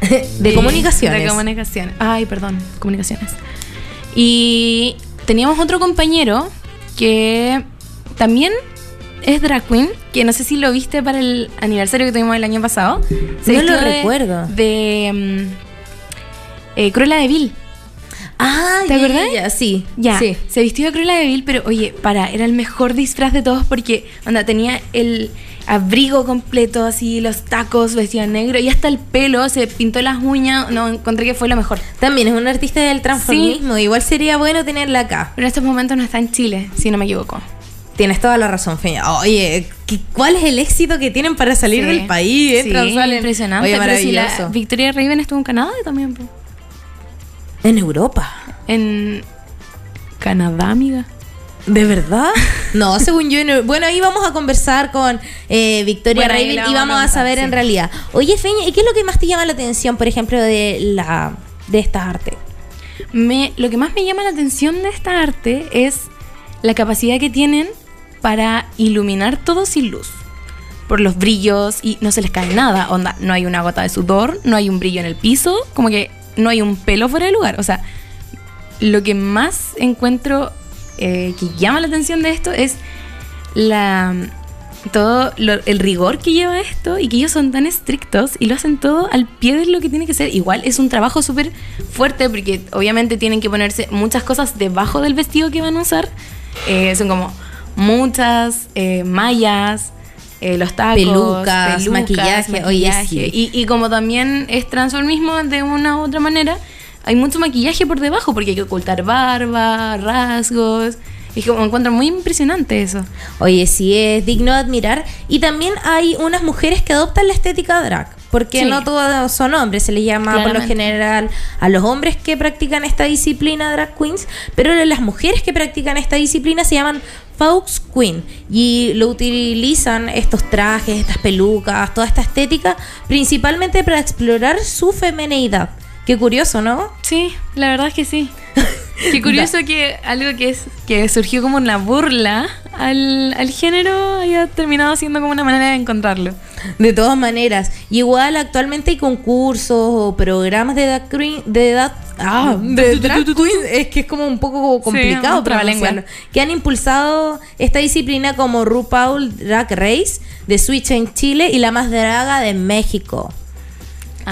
De 0.40 0.50
Y- 0.50 0.54
comunicaciones. 0.54 1.22
De 1.22 1.28
comunicaciones. 1.28 1.94
Ay, 1.98 2.26
perdón, 2.26 2.58
comunicaciones. 2.78 3.30
Y 4.14 4.96
teníamos 5.26 5.58
otro 5.58 5.78
compañero 5.78 6.48
que 6.96 7.62
también 8.16 8.52
es 9.22 9.42
drag 9.42 9.62
queen, 9.64 9.88
que 10.12 10.24
no 10.24 10.32
sé 10.32 10.44
si 10.44 10.56
lo 10.56 10.72
viste 10.72 11.02
para 11.02 11.20
el 11.20 11.50
aniversario 11.60 12.06
que 12.06 12.12
tuvimos 12.12 12.34
el 12.36 12.44
año 12.44 12.60
pasado. 12.60 13.00
No 13.46 13.62
lo 13.62 13.72
de- 13.72 13.80
recuerdo. 13.80 14.46
De 14.48 15.10
mm, 15.12 16.76
eh, 16.76 16.92
Cruella 16.92 17.16
de 17.16 17.28
Vil. 17.28 17.52
Ah, 18.40 18.80
¿Te 18.86 18.90
ya, 18.98 19.04
acordás? 19.04 19.28
ya, 19.34 19.50
sí. 19.50 19.84
Ya, 19.96 20.18
Sí. 20.18 20.36
se 20.48 20.62
vistió 20.62 20.86
de 20.86 20.92
Cruella 20.92 21.16
de 21.16 21.26
Vil, 21.26 21.42
pero 21.44 21.62
oye, 21.66 21.92
para, 22.02 22.30
era 22.30 22.44
el 22.44 22.52
mejor 22.52 22.94
disfraz 22.94 23.32
de 23.32 23.42
todos 23.42 23.66
porque, 23.66 24.06
onda, 24.26 24.44
tenía 24.44 24.80
el 24.92 25.30
abrigo 25.68 26.24
completo, 26.24 26.84
así, 26.84 27.20
los 27.20 27.44
tacos, 27.44 27.94
vestido 27.94 28.26
negro 28.26 28.58
y 28.58 28.68
hasta 28.68 28.88
el 28.88 28.98
pelo, 28.98 29.48
se 29.50 29.66
pintó 29.66 30.00
las 30.02 30.22
uñas, 30.22 30.70
no, 30.70 30.88
encontré 30.88 31.24
que 31.26 31.34
fue 31.34 31.46
lo 31.48 31.56
mejor. 31.56 31.78
También 32.00 32.26
es 32.28 32.34
un 32.34 32.48
artista 32.48 32.80
del 32.80 33.02
transformismo. 33.02 33.76
Igual 33.78 34.00
sería 34.02 34.38
bueno 34.38 34.64
tenerla 34.64 35.00
acá. 35.00 35.32
Pero 35.36 35.46
en 35.46 35.48
estos 35.48 35.62
momentos 35.62 35.96
no 35.96 36.02
está 36.02 36.18
en 36.18 36.32
Chile, 36.32 36.70
si 36.76 36.90
no 36.90 36.96
me 36.98 37.04
equivoco. 37.04 37.40
Tienes 37.96 38.20
toda 38.20 38.38
la 38.38 38.48
razón, 38.48 38.78
Feña. 38.78 39.12
Oye, 39.18 39.66
¿qué- 39.84 39.98
¿cuál 40.12 40.36
es 40.36 40.44
el 40.44 40.58
éxito 40.58 40.98
que 40.98 41.10
tienen 41.10 41.34
para 41.36 41.54
salir 41.54 41.82
Sí. 41.84 41.88
del 41.88 42.06
país? 42.06 42.64
Entran, 42.64 42.86
Sí, 42.88 42.94
salen. 42.94 43.16
impresionante. 43.18 43.68
Oye, 43.68 43.78
pero 43.78 43.96
si 43.98 44.12
la 44.12 44.22
maravilloso. 44.22 44.50
Victoria 44.50 44.92
Raven 44.92 45.20
estuvo 45.20 45.38
en 45.38 45.44
Canadá 45.44 45.72
también. 45.84 46.16
En 47.64 47.76
Europa. 47.76 48.32
En 48.68 49.22
Canadá, 50.20 50.70
amiga. 50.70 51.04
¿De 51.68 51.84
verdad? 51.84 52.30
No, 52.74 52.98
según 52.98 53.30
yo. 53.30 53.44
no- 53.44 53.62
Bueno, 53.62 53.86
ahí 53.86 54.00
vamos 54.00 54.26
a 54.26 54.32
conversar 54.32 54.90
con 54.90 55.20
eh, 55.48 55.82
Victoria 55.84 56.26
Bueno, 56.26 56.34
Raven 56.34 56.70
y 56.70 56.74
vamos 56.74 56.96
a 57.00 57.08
saber 57.08 57.38
en 57.38 57.52
realidad. 57.52 57.90
Oye, 58.12 58.36
Feña, 58.38 58.66
¿y 58.66 58.72
qué 58.72 58.80
es 58.80 58.86
lo 58.86 58.92
que 58.94 59.04
más 59.04 59.18
te 59.18 59.26
llama 59.26 59.44
la 59.46 59.52
atención, 59.52 59.96
por 59.96 60.08
ejemplo, 60.08 60.40
de 60.40 60.78
la 60.80 61.36
de 61.68 61.78
estas 61.78 62.02
artes? 62.06 62.34
Me, 63.12 63.52
lo 63.56 63.70
que 63.70 63.76
más 63.76 63.92
me 63.94 64.04
llama 64.04 64.22
la 64.22 64.30
atención 64.30 64.82
de 64.82 64.88
esta 64.88 65.20
arte 65.20 65.66
es 65.72 65.96
la 66.62 66.74
capacidad 66.74 67.18
que 67.20 67.30
tienen 67.30 67.68
para 68.20 68.66
iluminar 68.78 69.36
todo 69.36 69.64
sin 69.66 69.90
luz. 69.90 70.08
Por 70.88 71.00
los 71.00 71.16
brillos 71.18 71.78
y 71.82 71.98
no 72.00 72.12
se 72.12 72.22
les 72.22 72.30
cae 72.30 72.54
nada. 72.54 72.88
Onda, 72.90 73.14
no 73.20 73.34
hay 73.34 73.44
una 73.46 73.60
gota 73.62 73.82
de 73.82 73.90
sudor, 73.90 74.40
no 74.44 74.56
hay 74.56 74.68
un 74.70 74.78
brillo 74.80 75.00
en 75.00 75.06
el 75.06 75.16
piso, 75.16 75.54
como 75.74 75.88
que 75.90 76.10
no 76.36 76.48
hay 76.50 76.62
un 76.62 76.76
pelo 76.76 77.08
fuera 77.08 77.26
de 77.26 77.32
lugar. 77.32 77.60
O 77.60 77.62
sea, 77.62 77.82
lo 78.80 79.02
que 79.02 79.14
más 79.14 79.72
encuentro 79.76 80.50
eh, 80.98 81.34
que 81.38 81.46
llama 81.56 81.80
la 81.80 81.86
atención 81.88 82.22
de 82.22 82.30
esto 82.30 82.52
es 82.52 82.76
la 83.54 84.14
todo 84.92 85.32
lo- 85.36 85.58
el 85.66 85.80
rigor 85.80 86.18
que 86.18 86.32
lleva 86.32 86.60
esto 86.60 86.98
y 87.00 87.08
que 87.08 87.16
ellos 87.16 87.32
son 87.32 87.50
tan 87.50 87.66
estrictos 87.66 88.32
y 88.38 88.46
lo 88.46 88.54
hacen 88.54 88.78
todo 88.78 89.08
al 89.12 89.26
pie 89.26 89.56
de 89.56 89.66
lo 89.66 89.80
que 89.80 89.88
tiene 89.90 90.06
que 90.06 90.14
ser. 90.14 90.32
Igual 90.34 90.62
es 90.64 90.78
un 90.78 90.88
trabajo 90.88 91.20
súper 91.20 91.50
fuerte 91.92 92.30
porque 92.30 92.60
obviamente 92.72 93.16
tienen 93.16 93.40
que 93.40 93.50
ponerse 93.50 93.88
muchas 93.90 94.22
cosas 94.22 94.56
debajo 94.56 95.00
del 95.00 95.14
vestido 95.14 95.50
que 95.50 95.60
van 95.60 95.76
a 95.76 95.80
usar. 95.82 96.08
Eh, 96.68 96.94
son 96.94 97.08
como 97.08 97.32
muchas 97.76 98.68
eh, 98.76 99.02
mallas, 99.04 99.92
eh, 100.40 100.56
los 100.58 100.74
tacos, 100.74 100.94
Pelucas, 101.02 101.82
maquillaje, 101.90 102.64
oye, 102.64 102.86
sí. 103.08 103.30
Y, 103.32 103.50
y 103.60 103.66
como 103.66 103.90
también 103.90 104.46
es 104.48 104.70
transformismo 104.70 105.34
de 105.42 105.64
una 105.64 105.96
u 105.96 106.00
otra 106.02 106.20
manera, 106.20 106.56
hay 107.08 107.16
mucho 107.16 107.38
maquillaje 107.38 107.86
por 107.86 108.00
debajo 108.00 108.34
porque 108.34 108.50
hay 108.50 108.56
que 108.56 108.62
ocultar 108.62 109.02
barba, 109.02 109.96
rasgos. 109.96 110.98
Y 111.34 111.42
como 111.42 111.64
encuentro 111.64 111.90
muy 111.92 112.08
impresionante 112.08 112.82
eso. 112.82 113.04
Oye, 113.38 113.66
sí 113.66 113.96
es 113.96 114.26
digno 114.26 114.52
de 114.52 114.58
admirar. 114.58 115.04
Y 115.28 115.38
también 115.38 115.72
hay 115.84 116.16
unas 116.16 116.42
mujeres 116.42 116.82
que 116.82 116.92
adoptan 116.92 117.28
la 117.28 117.32
estética 117.32 117.80
drag. 117.82 118.14
Porque 118.30 118.60
Sí. 118.60 118.64
no 118.66 118.84
todos 118.84 119.32
son 119.32 119.54
hombres, 119.54 119.84
se 119.84 119.92
les 119.92 120.04
llama 120.04 120.42
por 120.42 120.52
lo 120.52 120.60
general 120.60 121.30
a 121.60 121.68
los 121.70 121.82
hombres 121.82 122.16
que 122.16 122.36
practican 122.36 122.84
esta 122.84 123.04
disciplina 123.04 123.72
drag 123.72 123.96
queens, 123.96 124.28
pero 124.54 124.74
las 124.84 125.00
mujeres 125.00 125.42
que 125.42 125.54
practican 125.54 125.96
esta 125.96 126.16
disciplina 126.16 126.62
se 126.64 126.74
llaman 126.74 127.00
Faux 127.38 127.80
Queen 127.94 128.22
y 128.50 128.92
lo 128.96 129.08
utilizan 129.08 130.10
estos 130.10 130.42
trajes, 130.50 130.98
estas 130.98 131.16
pelucas, 131.18 131.94
toda 131.94 132.06
esta 132.06 132.20
estética, 132.20 132.76
principalmente 133.06 133.82
para 133.82 133.98
explorar 133.98 134.58
su 134.62 134.92
femineidad. 134.92 135.70
Qué 136.08 136.16
curioso, 136.16 136.62
¿no? 136.62 136.90
Sí, 137.02 137.34
la 137.54 137.68
verdad 137.68 137.88
es 137.88 137.92
que 137.94 138.06
sí. 138.06 138.30
Qué 139.12 139.20
curioso 139.20 139.58
que 139.66 139.96
algo 140.04 140.36
que 140.38 140.48
es 140.48 140.62
que 140.86 141.06
surgió 141.10 141.42
como 141.42 141.58
una 141.58 141.76
burla 141.76 142.48
al, 142.72 143.34
al 143.34 143.50
género 143.50 144.16
haya 144.20 144.46
terminado 144.46 144.96
siendo 144.96 145.20
como 145.20 145.32
una 145.32 145.44
manera 145.44 145.68
de 145.68 145.74
encontrarlo. 145.74 146.34
De 146.78 146.92
todas 146.94 147.14
maneras, 147.16 147.70
igual 147.90 148.36
actualmente 148.36 148.90
hay 148.92 148.96
concursos 148.96 149.76
o 149.78 150.16
programas 150.16 150.74
de 150.76 150.86
drag, 150.86 151.08
queen- 151.10 151.42
de 151.44 151.74
drag- 151.76 151.92
Ah, 152.18 152.56
de 152.58 152.96
drag 153.00 153.24
queen 153.26 153.50
es 153.70 153.88
que 153.88 154.00
es 154.00 154.06
como 154.06 154.26
un 154.26 154.38
poco 154.38 154.80
complicado 154.80 155.38
un 155.38 155.44
trabalengua. 155.44 155.88
pronunciarlo. 155.88 156.02
Que 156.32 156.40
han 156.40 156.50
impulsado 156.50 157.38
esta 157.58 157.80
disciplina 157.80 158.34
como 158.34 158.64
RuPaul 158.64 159.36
Drag 159.36 159.70
Race 159.72 160.22
de 160.46 160.56
Switch 160.58 160.90
en 160.90 161.12
Chile 161.12 161.50
y 161.52 161.58
la 161.58 161.70
más 161.70 161.90
draga 161.90 162.40
de 162.40 162.54
México. 162.54 163.32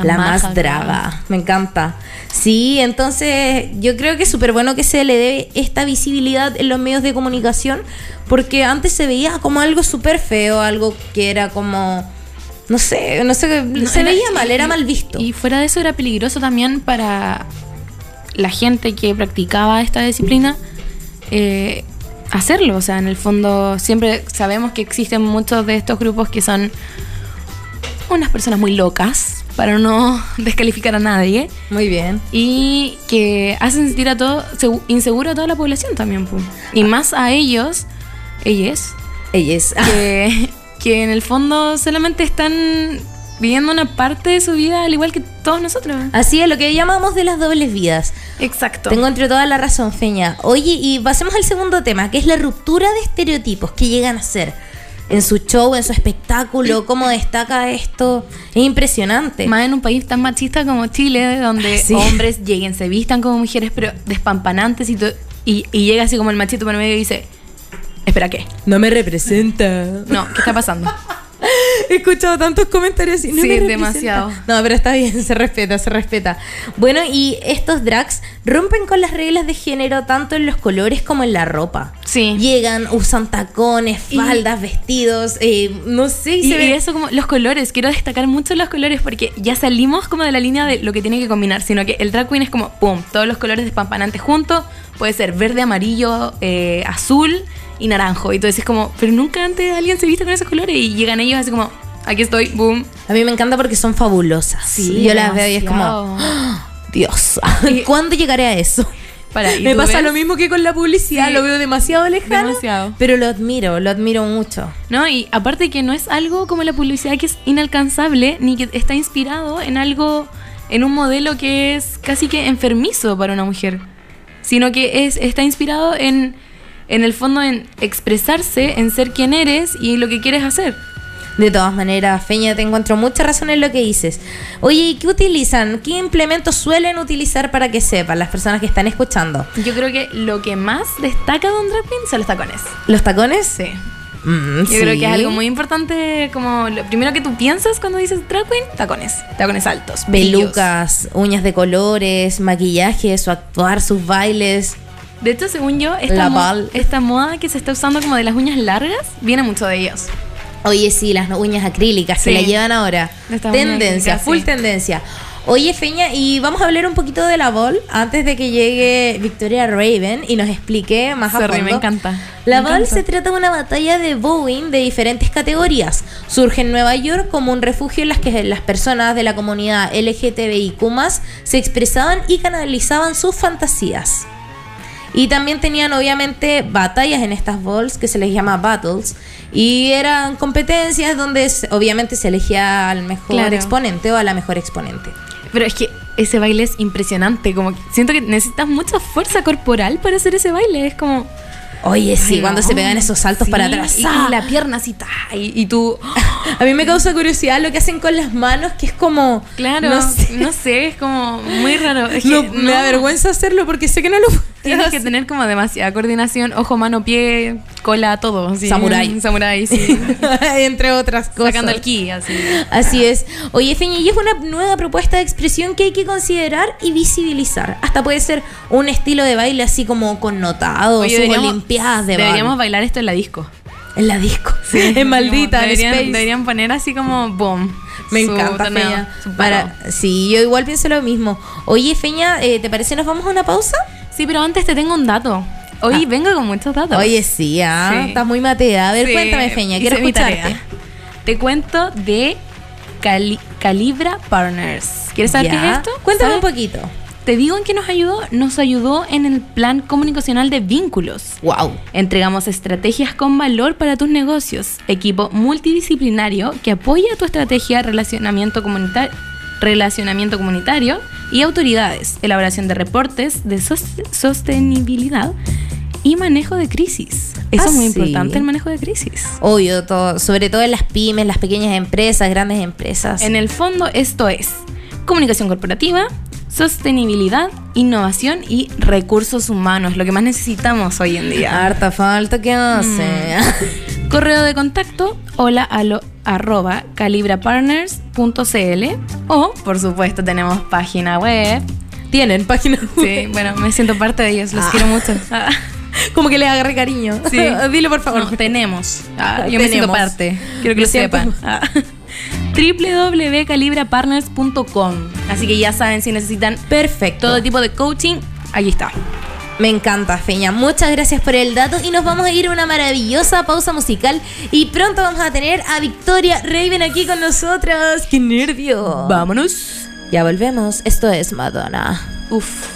La 0.02 0.16
más 0.18 0.54
draga. 0.54 1.22
Me 1.28 1.36
encanta. 1.36 1.96
Sí, 2.32 2.78
entonces 2.80 3.66
yo 3.80 3.96
creo 3.96 4.16
que 4.16 4.24
es 4.24 4.28
súper 4.30 4.52
bueno 4.52 4.74
que 4.74 4.84
se 4.84 5.04
le 5.04 5.16
dé 5.16 5.48
esta 5.54 5.84
visibilidad 5.84 6.54
en 6.60 6.68
los 6.68 6.78
medios 6.78 7.02
de 7.02 7.14
comunicación, 7.14 7.80
porque 8.28 8.62
antes 8.64 8.92
se 8.92 9.06
veía 9.06 9.38
como 9.38 9.60
algo 9.60 9.82
súper 9.82 10.18
feo, 10.18 10.60
algo 10.60 10.94
que 11.14 11.30
era 11.30 11.48
como, 11.48 12.04
no 12.68 12.78
sé, 12.78 13.22
no 13.24 13.32
sé, 13.32 13.64
se 13.86 14.00
era- 14.00 14.10
veía 14.10 14.30
mal, 14.34 14.50
era 14.50 14.66
mal 14.66 14.84
visto. 14.84 15.18
Y 15.18 15.32
fuera 15.32 15.60
de 15.60 15.66
eso 15.66 15.80
era 15.80 15.94
peligroso 15.94 16.40
también 16.40 16.80
para 16.80 17.46
la 18.34 18.50
gente 18.50 18.94
que 18.94 19.14
practicaba 19.14 19.80
esta 19.80 20.02
disciplina 20.02 20.56
eh, 21.30 21.84
hacerlo. 22.32 22.76
O 22.76 22.82
sea, 22.82 22.98
en 22.98 23.08
el 23.08 23.16
fondo 23.16 23.78
siempre 23.78 24.24
sabemos 24.30 24.72
que 24.72 24.82
existen 24.82 25.22
muchos 25.22 25.64
de 25.64 25.76
estos 25.76 25.98
grupos 25.98 26.28
que 26.28 26.42
son 26.42 26.70
unas 28.10 28.30
personas 28.30 28.58
muy 28.58 28.74
locas, 28.74 29.44
para 29.56 29.78
no 29.78 30.22
descalificar 30.38 30.94
a 30.94 30.98
nadie, 30.98 31.48
Muy 31.70 31.88
bien. 31.88 32.20
y 32.32 32.98
que 33.08 33.56
hacen 33.60 33.86
sentir 33.88 34.08
a 34.08 34.16
todo 34.16 34.44
segu- 34.58 34.82
inseguro 34.88 35.30
a 35.30 35.34
toda 35.34 35.46
la 35.46 35.56
población 35.56 35.94
también. 35.94 36.26
pu. 36.26 36.36
Y 36.72 36.84
más 36.84 37.12
a 37.14 37.32
ellos, 37.32 37.86
ellas, 38.44 38.94
Ella 39.32 39.54
es. 39.54 39.74
que, 39.74 40.50
que 40.80 41.02
en 41.04 41.10
el 41.10 41.22
fondo 41.22 41.78
solamente 41.78 42.22
están 42.22 42.52
viviendo 43.38 43.70
una 43.72 43.96
parte 43.96 44.30
de 44.30 44.40
su 44.40 44.52
vida 44.52 44.84
al 44.84 44.92
igual 44.94 45.12
que 45.12 45.20
todos 45.20 45.60
nosotros. 45.60 45.96
Así 46.12 46.40
es, 46.40 46.48
lo 46.48 46.56
que 46.56 46.72
llamamos 46.72 47.14
de 47.14 47.24
las 47.24 47.38
dobles 47.38 47.72
vidas. 47.72 48.14
Exacto. 48.38 48.88
Tengo 48.90 49.06
entre 49.06 49.28
toda 49.28 49.44
la 49.46 49.58
razón, 49.58 49.92
Feña. 49.92 50.38
Oye, 50.42 50.78
y 50.80 50.98
pasemos 51.00 51.34
al 51.34 51.44
segundo 51.44 51.82
tema, 51.82 52.10
que 52.10 52.16
es 52.18 52.24
la 52.26 52.36
ruptura 52.36 52.90
de 52.92 53.00
estereotipos 53.00 53.72
que 53.72 53.88
llegan 53.88 54.16
a 54.16 54.22
ser 54.22 54.54
en 55.08 55.22
su 55.22 55.38
show, 55.38 55.74
en 55.74 55.82
su 55.84 55.92
espectáculo, 55.92 56.84
cómo 56.86 57.06
destaca 57.08 57.70
esto. 57.70 58.26
Es 58.54 58.62
impresionante. 58.64 59.46
Más 59.46 59.64
en 59.64 59.74
un 59.74 59.80
país 59.80 60.06
tan 60.06 60.20
machista 60.22 60.64
como 60.64 60.86
Chile, 60.88 61.38
donde 61.38 61.78
Sí. 61.84 61.94
hombres 61.94 62.44
lleguen, 62.44 62.74
se 62.74 62.88
vistan 62.88 63.20
como 63.20 63.38
mujeres, 63.38 63.70
pero 63.74 63.92
despampanantes 64.06 64.88
y, 64.90 64.98
y, 65.44 65.64
y 65.72 65.86
llega 65.86 66.02
así 66.04 66.16
como 66.16 66.30
el 66.30 66.36
machito 66.36 66.64
por 66.64 66.76
medio 66.76 66.94
y 66.94 66.98
dice, 66.98 67.24
espera, 68.04 68.28
¿qué? 68.28 68.44
No 68.66 68.78
me 68.78 68.90
representa. 68.90 69.84
No, 70.08 70.26
¿qué 70.32 70.38
está 70.40 70.52
pasando? 70.52 70.90
He 71.90 71.96
escuchado 71.96 72.38
tantos 72.38 72.66
comentarios 72.66 73.24
y 73.24 73.32
no 73.32 73.42
Sí, 73.42 73.48
me 73.48 73.60
demasiado. 73.60 74.30
No, 74.46 74.62
pero 74.62 74.74
está 74.74 74.92
bien, 74.94 75.22
se 75.22 75.34
respeta, 75.34 75.78
se 75.78 75.90
respeta. 75.90 76.38
Bueno, 76.76 77.00
y 77.10 77.38
estos 77.42 77.84
drags 77.84 78.22
rompen 78.44 78.86
con 78.86 79.00
las 79.00 79.12
reglas 79.12 79.46
de 79.46 79.54
género 79.54 80.04
tanto 80.04 80.34
en 80.36 80.46
los 80.46 80.56
colores 80.56 81.02
como 81.02 81.24
en 81.24 81.32
la 81.32 81.44
ropa. 81.44 81.92
Sí. 82.04 82.36
Llegan, 82.38 82.86
usan 82.90 83.30
tacones, 83.30 84.00
Y- 84.10 84.16
faldas, 84.16 84.60
vestidos, 84.60 85.36
eh, 85.40 85.70
no 85.86 86.08
sé, 86.08 86.36
Y, 86.38 86.50
se 86.50 86.64
y 86.66 86.72
eso 86.72 86.92
como 86.92 87.08
los 87.10 87.26
colores, 87.26 87.72
quiero 87.72 87.88
destacar 87.88 88.26
mucho 88.26 88.54
los 88.54 88.68
colores 88.68 89.00
porque 89.02 89.32
ya 89.36 89.56
salimos 89.56 90.08
como 90.08 90.22
de 90.22 90.32
la 90.32 90.40
línea 90.40 90.66
de 90.66 90.78
lo 90.82 90.92
que 90.92 91.02
tiene 91.02 91.18
que 91.18 91.28
combinar, 91.28 91.62
sino 91.62 91.84
que 91.84 91.96
el 91.98 92.12
drag 92.12 92.28
queen 92.28 92.42
es 92.42 92.50
como, 92.50 92.70
¡pum!, 92.80 93.02
todos 93.12 93.26
los 93.26 93.38
colores 93.38 93.64
despampanantes 93.64 94.20
juntos, 94.20 94.64
puede 94.98 95.12
ser 95.12 95.32
verde, 95.32 95.62
amarillo, 95.62 96.32
eh, 96.40 96.82
azul 96.86 97.42
y 97.78 97.88
naranjo. 97.88 98.32
Y 98.32 98.38
tú 98.38 98.46
decís 98.46 98.64
como, 98.64 98.92
pero 98.98 99.12
nunca 99.12 99.44
antes 99.44 99.72
alguien 99.74 99.98
se 99.98 100.06
viste 100.06 100.24
con 100.24 100.32
esos 100.32 100.48
colores 100.48 100.74
y 100.76 100.94
llegan 100.94 101.20
ellos 101.20 101.38
así 101.40 101.50
como, 101.50 101.70
aquí 102.04 102.22
estoy, 102.22 102.48
boom. 102.48 102.84
A 103.08 103.12
mí 103.12 103.24
me 103.24 103.30
encanta 103.32 103.56
porque 103.56 103.76
son 103.76 103.94
fabulosas. 103.94 104.64
Sí, 104.66 105.02
yo 105.02 105.14
las 105.14 105.34
veo 105.34 105.48
y 105.48 105.54
es 105.54 105.64
como. 105.64 105.84
¡Ah! 105.84 106.68
Dios, 106.92 107.38
¿cuándo 107.86 108.16
llegaré 108.16 108.46
a 108.46 108.52
eso? 108.58 108.88
Para, 109.32 109.54
¿y 109.54 109.62
Me 109.62 109.74
pasa 109.76 109.94
ves? 109.98 110.02
lo 110.04 110.12
mismo 110.14 110.36
que 110.36 110.48
con 110.48 110.62
la 110.62 110.72
publicidad, 110.72 111.26
Sí. 111.28 111.34
lo 111.34 111.42
veo 111.42 111.58
demasiado 111.58 112.08
lejano, 112.08 112.48
Demasiado. 112.48 112.94
pero 112.96 113.18
lo 113.18 113.26
admiro, 113.26 113.80
lo 113.80 113.90
admiro 113.90 114.24
mucho. 114.24 114.72
No, 114.88 115.06
y 115.06 115.28
aparte 115.30 115.68
que 115.68 115.82
no 115.82 115.92
es 115.92 116.08
algo 116.08 116.46
como 116.46 116.62
la 116.62 116.72
publicidad 116.72 117.18
que 117.18 117.26
es 117.26 117.36
inalcanzable, 117.44 118.38
ni 118.40 118.56
que 118.56 118.70
está 118.72 118.94
inspirado 118.94 119.60
en 119.60 119.76
algo, 119.76 120.26
en 120.70 120.84
un 120.84 120.92
modelo 120.94 121.36
que 121.36 121.76
es 121.76 121.98
casi 121.98 122.28
que 122.28 122.46
enfermizo 122.46 123.18
para 123.18 123.34
una 123.34 123.44
mujer, 123.44 123.78
sino 124.40 124.72
que 124.72 125.04
es, 125.04 125.18
está 125.18 125.42
inspirado 125.42 125.94
en, 125.94 126.34
en 126.88 127.04
el 127.04 127.12
fondo 127.12 127.42
en 127.42 127.68
expresarse, 127.80 128.78
en 128.78 128.90
ser 128.90 129.12
quien 129.12 129.34
eres 129.34 129.76
y 129.80 129.96
lo 129.96 130.08
que 130.08 130.20
quieres 130.20 130.42
hacer. 130.44 130.74
De 131.38 131.50
todas 131.50 131.74
maneras, 131.74 132.24
Feña, 132.24 132.54
te 132.56 132.62
encuentro 132.62 132.96
mucha 132.96 133.22
razón 133.22 133.50
en 133.50 133.60
lo 133.60 133.70
que 133.70 133.80
dices. 133.82 134.20
Oye, 134.62 134.80
¿y 134.80 134.94
qué 134.94 135.06
utilizan? 135.08 135.80
¿Qué 135.80 135.98
implementos 135.98 136.54
suelen 136.56 136.96
utilizar 136.96 137.50
para 137.50 137.70
que 137.70 137.82
sepan 137.82 138.18
las 138.18 138.30
personas 138.30 138.58
que 138.60 138.66
están 138.66 138.86
escuchando? 138.86 139.46
Yo 139.62 139.74
creo 139.74 139.92
que 139.92 140.08
lo 140.14 140.40
que 140.40 140.56
más 140.56 140.86
destaca 141.02 141.48
de 141.48 141.58
un 141.58 141.68
drag 141.68 141.82
queen 141.82 142.00
son 142.08 142.20
los 142.20 142.26
tacones. 142.26 142.60
¿Los 142.86 143.02
tacones? 143.02 143.46
Sí. 143.46 143.64
Mm, 144.24 144.60
Yo 144.64 144.80
creo 144.80 144.94
que 144.98 145.04
es 145.06 145.12
algo 145.12 145.30
muy 145.30 145.44
importante, 145.44 146.30
como 146.32 146.70
lo 146.70 146.82
primero 146.84 147.12
que 147.12 147.20
tú 147.20 147.36
piensas 147.36 147.80
cuando 147.80 147.98
dices 147.98 148.20
drag 148.30 148.48
queen, 148.48 148.64
tacones. 148.74 149.16
Tacones 149.36 149.66
altos. 149.66 150.04
brillos. 150.08 150.40
Pelucas, 150.40 151.08
uñas 151.12 151.42
de 151.42 151.52
colores, 151.52 152.40
maquillaje, 152.40 153.16
su 153.18 153.30
actuar, 153.30 153.82
sus 153.82 154.06
bailes. 154.06 154.76
De 155.20 155.30
hecho, 155.30 155.48
según 155.48 155.80
yo, 155.80 155.94
esta, 155.96 156.28
mo- 156.28 157.00
moda 157.00 157.38
que 157.38 157.48
se 157.48 157.58
está 157.58 157.72
usando 157.72 158.00
como 158.00 158.16
de 158.16 158.24
las 158.24 158.34
uñas 158.34 158.58
largas 158.58 159.06
viene 159.20 159.42
mucho 159.42 159.66
de 159.66 159.76
ellos. 159.78 160.06
Oye, 160.64 160.90
sí, 160.90 161.12
las 161.12 161.30
uñas 161.30 161.64
acrílicas 161.64 162.20
Sí. 162.20 162.30
que 162.30 162.40
la 162.40 162.46
llevan 162.46 162.72
ahora. 162.72 163.10
Tendencia, 163.52 164.18
full 164.18 164.38
sí. 164.38 164.44
tendencia. 164.44 165.00
Oye, 165.48 165.72
Feña, 165.74 166.12
y 166.12 166.40
vamos 166.40 166.60
a 166.60 166.64
hablar 166.64 166.86
un 166.86 166.94
poquito 166.94 167.24
de 167.24 167.36
la 167.36 167.50
Vol 167.50 167.78
antes 167.88 168.24
de 168.24 168.34
que 168.34 168.50
llegue 168.50 169.16
Victoria 169.22 169.68
Raven 169.68 170.24
y 170.26 170.34
nos 170.34 170.48
explique 170.48 171.14
más 171.14 171.36
a 171.36 171.38
Sorry, 171.38 171.52
fondo. 171.58 171.64
me 171.66 171.70
encanta. 171.76 172.18
La 172.46 172.62
Me 172.62 172.68
Vol 172.70 172.78
encanta. 172.80 172.94
se 172.96 173.02
trata 173.04 173.30
de 173.30 173.36
una 173.36 173.50
batalla 173.50 173.98
de 173.98 174.16
bowling 174.16 174.72
de 174.72 174.78
diferentes 174.78 175.30
categorías. 175.30 176.02
Surge 176.26 176.62
en 176.62 176.72
Nueva 176.72 176.96
York 176.96 177.28
como 177.30 177.52
un 177.52 177.62
refugio 177.62 178.02
en 178.02 178.08
las 178.08 178.18
que 178.18 178.42
las 178.42 178.60
personas 178.60 179.14
de 179.14 179.22
la 179.22 179.36
comunidad 179.36 179.92
LGTBIQ 179.94 180.82
se 181.44 181.58
expresaban 181.58 182.22
y 182.26 182.38
canalizaban 182.38 183.14
sus 183.14 183.36
fantasías. 183.36 184.26
Y 185.16 185.26
también 185.28 185.60
tenían 185.60 185.92
obviamente 185.92 186.62
batallas 186.62 187.22
en 187.22 187.32
estas 187.32 187.60
balls 187.64 187.98
que 187.98 188.06
se 188.06 188.18
les 188.18 188.32
llama 188.32 188.56
battles. 188.58 189.16
Y 189.52 189.90
eran 189.92 190.36
competencias 190.36 191.16
donde 191.16 191.50
obviamente 191.70 192.14
se 192.16 192.28
elegía 192.28 192.90
al 192.90 193.02
mejor 193.02 193.34
Claro. 193.34 193.56
exponente 193.56 194.12
o 194.12 194.16
a 194.16 194.22
la 194.22 194.34
mejor 194.34 194.58
exponente. 194.58 195.10
Pero 195.52 195.64
es 195.64 195.74
que 195.74 195.88
ese 196.18 196.38
baile 196.38 196.62
es 196.64 196.72
impresionante. 196.78 197.54
Como 197.54 197.72
que 197.72 197.78
siento 197.92 198.12
que 198.12 198.20
necesitas 198.20 198.68
mucha 198.68 199.00
fuerza 199.00 199.42
corporal 199.42 199.98
para 200.02 200.16
hacer 200.16 200.34
ese 200.34 200.52
baile. 200.52 200.86
Es 200.86 200.94
como. 200.94 201.26
Oye, 201.82 202.16
sí, 202.16 202.34
Ay, 202.36 202.40
cuando 202.40 202.60
no. 202.62 202.66
se 202.66 202.74
pegan 202.74 202.96
esos 202.98 203.18
saltos 203.18 203.46
Sí, 203.46 203.50
para 203.50 203.66
atrás. 203.66 203.96
Y, 203.98 204.02
y 204.02 204.30
la 204.30 204.42
pierna 204.46 204.78
así, 204.78 204.92
ta, 204.92 205.06
y, 205.32 205.52
y 205.60 205.66
tú. 205.66 205.98
A 206.58 206.64
mí 206.64 206.74
me 206.74 206.84
causa 206.86 207.12
curiosidad 207.12 207.60
lo 207.60 207.70
que 207.72 207.78
hacen 207.78 208.00
con 208.00 208.16
las 208.16 208.32
manos, 208.34 208.72
que 208.72 208.86
es 208.86 208.92
como. 208.92 209.44
Claro, 209.56 209.88
No 209.88 209.96
no 210.38 210.52
sé. 210.52 210.88
es 210.88 210.96
como 210.96 211.40
muy 211.42 211.76
raro. 211.76 212.06
Es 212.06 212.22
que 212.24 212.28
No, 212.28 212.42
Me 212.52 212.72
da 212.72 212.82
vergüenza 212.82 213.30
hacerlo 213.30 213.64
porque 213.66 213.88
sé 213.88 214.02
que 214.02 214.10
no 214.10 214.18
lo 214.18 214.26
puedo 214.26 214.42
Tienes 214.66 214.90
que 214.90 215.00
tener 215.00 215.26
como 215.26 215.46
demasiada 215.46 215.92
coordinación, 215.92 216.52
ojo, 216.52 216.76
mano, 216.76 217.04
pie, 217.04 217.58
cola, 217.82 218.18
todo. 218.18 218.48
así. 218.48 218.68
Samurái. 218.68 219.20
Samurái, 219.20 219.66
sí. 219.66 219.98
Entre 220.58 220.92
otras 220.92 221.28
cosas. 221.28 221.46
Sacando 221.46 221.72
el 221.72 221.80
ki, 221.80 222.10
así. 222.10 222.36
Así 222.70 223.04
es. 223.04 223.26
Oye, 223.52 223.74
Feña, 223.74 223.98
y 223.98 224.08
es 224.08 224.16
una 224.16 224.34
nueva 224.44 224.76
propuesta 224.76 225.16
de 225.16 225.22
expresión 225.22 225.74
que 225.74 225.84
hay 225.84 225.92
que 225.92 226.04
considerar 226.04 226.76
y 226.80 226.92
visibilizar. 226.92 227.78
Hasta 227.82 228.02
puede 228.02 228.20
ser 228.20 228.42
un 228.70 228.88
estilo 228.88 229.24
de 229.24 229.36
baile 229.36 229.62
así 229.62 229.84
como 229.84 230.20
connotado, 230.20 231.00
olimpiadas 231.00 232.06
de 232.06 232.16
Deberíamos 232.16 232.58
bailar 232.58 232.82
esto 232.82 232.98
en 232.98 233.06
la 233.06 233.12
disco. 233.12 233.46
En 233.96 234.08
la 234.08 234.18
disco. 234.18 234.52
en 234.72 235.08
maldita, 235.08 235.62
deberían, 235.62 236.44
poner 236.44 236.70
así 236.72 236.94
como 236.94 237.30
boom. 237.30 237.74
Me 238.10 238.20
encanta, 238.20 238.66
Feña. 238.66 239.08
Para, 239.36 239.74
sí, 239.90 240.30
yo 240.30 240.40
igual 240.40 240.64
pienso 240.64 240.88
lo 240.88 241.02
mismo. 241.02 241.38
Oye, 241.64 241.94
Feña, 241.94 242.42
eh, 242.42 242.60
¿te 242.60 242.70
parece 242.70 242.94
nos 242.94 243.06
vamos 243.06 243.24
a 243.24 243.30
una 243.30 243.44
pausa? 243.44 243.76
Sí, 244.16 244.26
pero 244.26 244.40
antes 244.40 244.64
te 244.64 244.74
tengo 244.74 244.94
un 244.94 245.06
dato. 245.06 245.44
Hoy 245.82 246.04
Ah. 246.04 246.08
vengo 246.08 246.32
con 246.34 246.46
muchos 246.46 246.74
datos. 246.74 246.96
Oye, 246.96 247.22
sí, 247.22 247.60
ah, 247.60 247.90
Sí. 247.92 248.08
estás 248.08 248.26
muy 248.26 248.40
matea. 248.40 248.90
A 248.90 248.92
ver, 248.92 249.06
Sí, 249.06 249.12
cuéntame, 249.12 249.50
Feña, 249.50 249.78
quiero 249.78 249.96
escucharte. 249.96 250.56
Te 251.24 251.38
cuento 251.38 251.90
de 251.90 252.36
Cali- 253.02 253.38
Calibra 253.58 254.18
Partners. 254.30 255.10
¿Quieres 255.14 255.32
saber 255.32 255.50
qué 255.50 255.56
es 255.56 255.76
esto? 255.78 255.90
Cuéntame 256.02 256.30
¿Sabes? 256.34 256.44
un 256.44 256.50
poquito. 256.50 256.78
Te 257.26 257.36
digo 257.36 257.58
en 257.58 257.64
qué 257.64 257.74
nos 257.74 257.88
ayudó. 257.88 258.20
Nos 258.30 258.58
ayudó 258.60 259.04
en 259.10 259.26
el 259.26 259.40
plan 259.40 259.80
comunicacional 259.80 260.48
de 260.48 260.60
vínculos. 260.60 261.34
Wow. 261.42 261.72
Entregamos 261.92 262.46
estrategias 262.48 263.14
con 263.14 263.36
valor 263.36 263.74
para 263.76 263.96
tus 263.96 264.08
negocios, 264.08 264.76
equipo 264.86 265.28
multidisciplinario 265.32 266.54
que 266.62 266.70
apoya 266.70 267.16
tu 267.18 267.24
estrategia 267.24 267.82
relacionamiento 267.82 268.62
comunitario, 268.62 269.10
relacionamiento 269.60 270.38
comunitario 270.38 271.00
y 271.32 271.42
autoridades, 271.42 272.18
elaboración 272.22 272.68
de 272.68 272.74
reportes 272.74 273.48
de 273.48 273.60
sostenibilidad 274.10 275.32
y 276.02 276.16
manejo 276.16 276.56
de 276.56 276.68
crisis. 276.68 277.34
Eso 277.50 277.66
es 277.66 277.72
muy 277.72 277.86
ah, 277.86 277.88
importante, 277.88 278.38
el 278.38 278.44
manejo 278.44 278.70
de 278.70 278.78
crisis. 278.78 279.26
Obvio, 279.40 279.84
todo, 279.84 280.18
sobre 280.18 280.50
todo 280.50 280.62
en 280.62 280.70
las 280.70 280.82
pymes, 280.84 281.26
las 281.26 281.38
pequeñas 281.38 281.76
empresas, 281.76 282.30
grandes 282.30 282.62
empresas. 282.62 283.22
En 283.22 283.36
el 283.36 283.48
fondo, 283.48 283.88
esto 283.92 284.28
es 284.28 284.50
comunicación 285.04 285.48
corporativa, 285.48 286.06
sostenibilidad, 286.48 287.50
innovación 287.74 288.40
y 288.48 288.68
recursos 288.78 289.50
humanos, 289.50 289.96
lo 289.96 290.04
que 290.04 290.12
más 290.12 290.22
necesitamos 290.22 291.00
hoy 291.00 291.16
en 291.16 291.30
día. 291.30 291.66
Harta 291.66 291.90
falta 291.90 292.40
que 292.40 292.52
hace. 292.52 293.36
Mm. 294.04 294.08
Correo 294.08 294.42
de 294.42 294.54
contacto 294.54 295.16
hola 295.36 295.62
a 295.62 295.84
lo, 295.84 296.00
arroba 296.24 296.84
calibrapartners.cl 296.94 298.84
o, 299.28 299.52
por 299.64 299.78
supuesto, 299.78 300.24
tenemos 300.24 300.60
página 300.62 301.18
web. 301.18 301.62
Tienen 302.10 302.46
página 302.46 302.78
web. 302.78 302.88
Sí, 302.96 303.26
bueno, 303.32 303.54
me 303.56 303.72
siento 303.72 303.98
parte 303.98 304.22
de 304.22 304.30
ellos, 304.30 304.52
los 304.52 304.64
ah. 304.64 304.68
quiero 304.70 304.86
mucho. 304.86 305.14
Ah. 305.30 305.50
Como 306.12 306.28
que 306.28 306.36
les 306.36 306.46
agarré 306.46 306.74
cariño. 306.74 307.18
Sí. 307.30 307.40
Dilo 307.72 307.88
por 307.88 308.00
favor. 308.00 308.30
No, 308.30 308.36
tenemos. 308.36 309.04
Ah, 309.18 309.48
yo 309.48 309.58
me 309.58 309.66
siento 309.66 309.90
parte. 309.90 310.38
Quiero 310.60 310.74
que 310.74 310.82
lo, 310.82 310.86
sepan. 310.86 311.34
www.calibrapartners.com. 312.54 314.94
Así 315.30 315.46
que 315.46 315.56
ya 315.56 315.72
saben 315.72 316.02
si 316.02 316.12
necesitan 316.12 316.58
perfecto 316.68 317.28
todo 317.28 317.42
tipo 317.42 317.62
de 317.62 317.70
coaching, 317.70 318.16
allí 318.52 318.68
está. 318.68 318.92
Me 319.58 319.70
encanta, 319.70 320.18
Feña. 320.18 320.52
Muchas 320.52 320.90
gracias 320.90 321.22
por 321.22 321.34
el 321.34 321.54
dato 321.54 321.78
y 321.82 321.90
nos 321.90 322.04
vamos 322.04 322.26
a 322.26 322.30
ir 322.30 322.46
a 322.46 322.52
una 322.52 322.66
maravillosa 322.66 323.44
pausa 323.44 323.72
musical 323.72 324.20
y 324.50 324.66
pronto 324.66 325.00
vamos 325.00 325.20
a 325.20 325.30
tener 325.30 325.62
a 325.66 325.80
Victoria 325.80 326.42
Raven 326.42 326.82
aquí 326.82 327.06
con 327.06 327.20
nosotros. 327.20 328.02
¡Qué 328.10 328.20
nervio! 328.20 329.06
Vámonos. 329.08 329.88
Ya 330.12 330.24
volvemos. 330.24 330.82
Esto 330.84 331.10
es 331.10 331.32
Madonna. 331.32 332.00
Uf. 332.28 332.75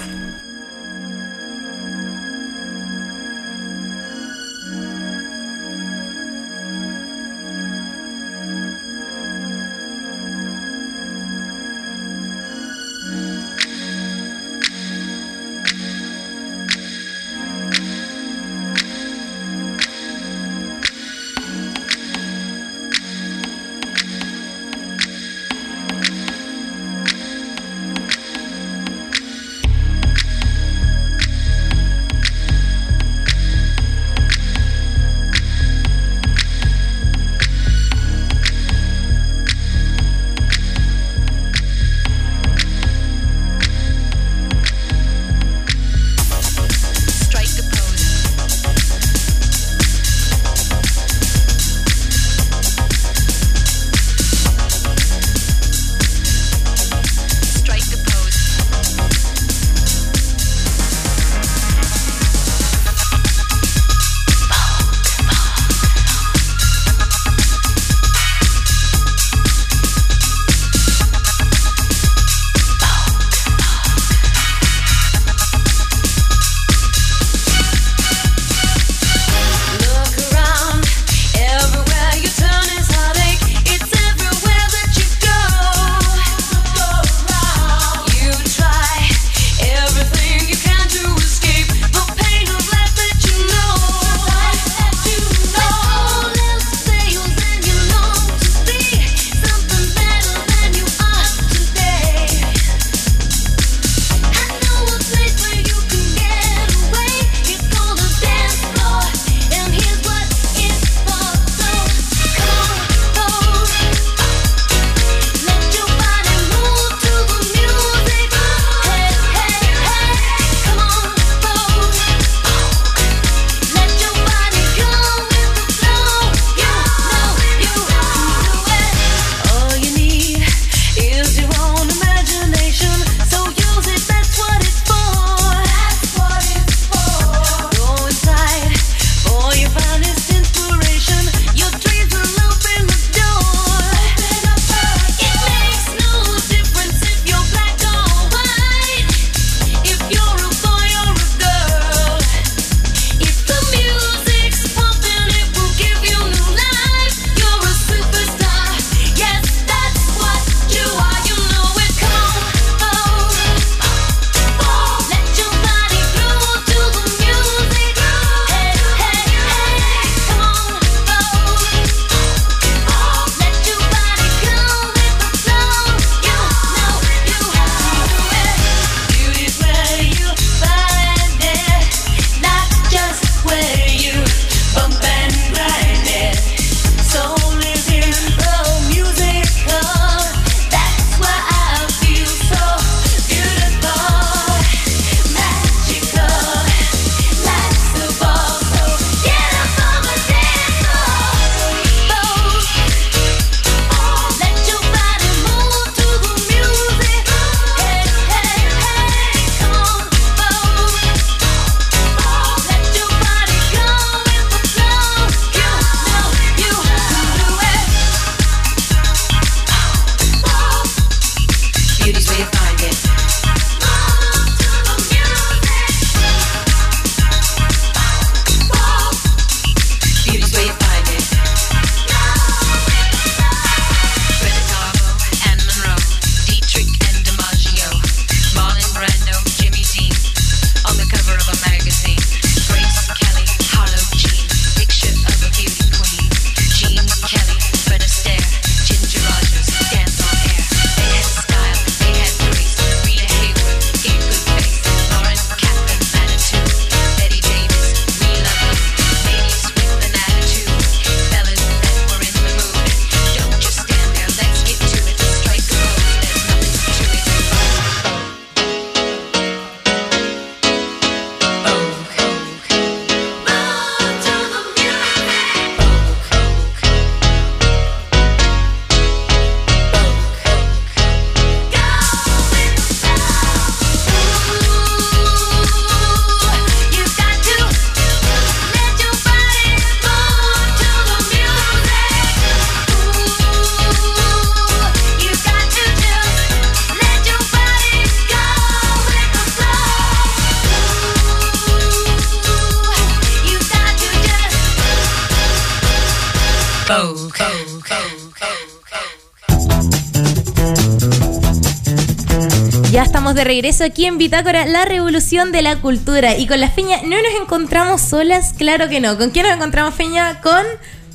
Regreso 313.45 313.85
aquí 313.85 314.07
en 314.07 314.19
Bitácora, 314.19 314.67
la 314.67 314.85
revolución 314.85 315.53
de 315.53 315.63
la 315.63 315.77
cultura. 315.77 316.37
Y 316.37 316.47
con 316.47 316.61
la 316.61 316.69
Feña 316.71 316.99
no 317.03 317.17
nos 317.17 317.41
encontramos 317.41 318.01
solas, 318.01 318.55
claro 318.57 318.89
que 318.89 319.01
no. 319.01 319.17
¿Con 319.19 319.31
quién 319.31 319.47
nos 319.47 319.55
encontramos, 319.57 319.95
Feña? 319.95 320.41
Con 320.41 320.65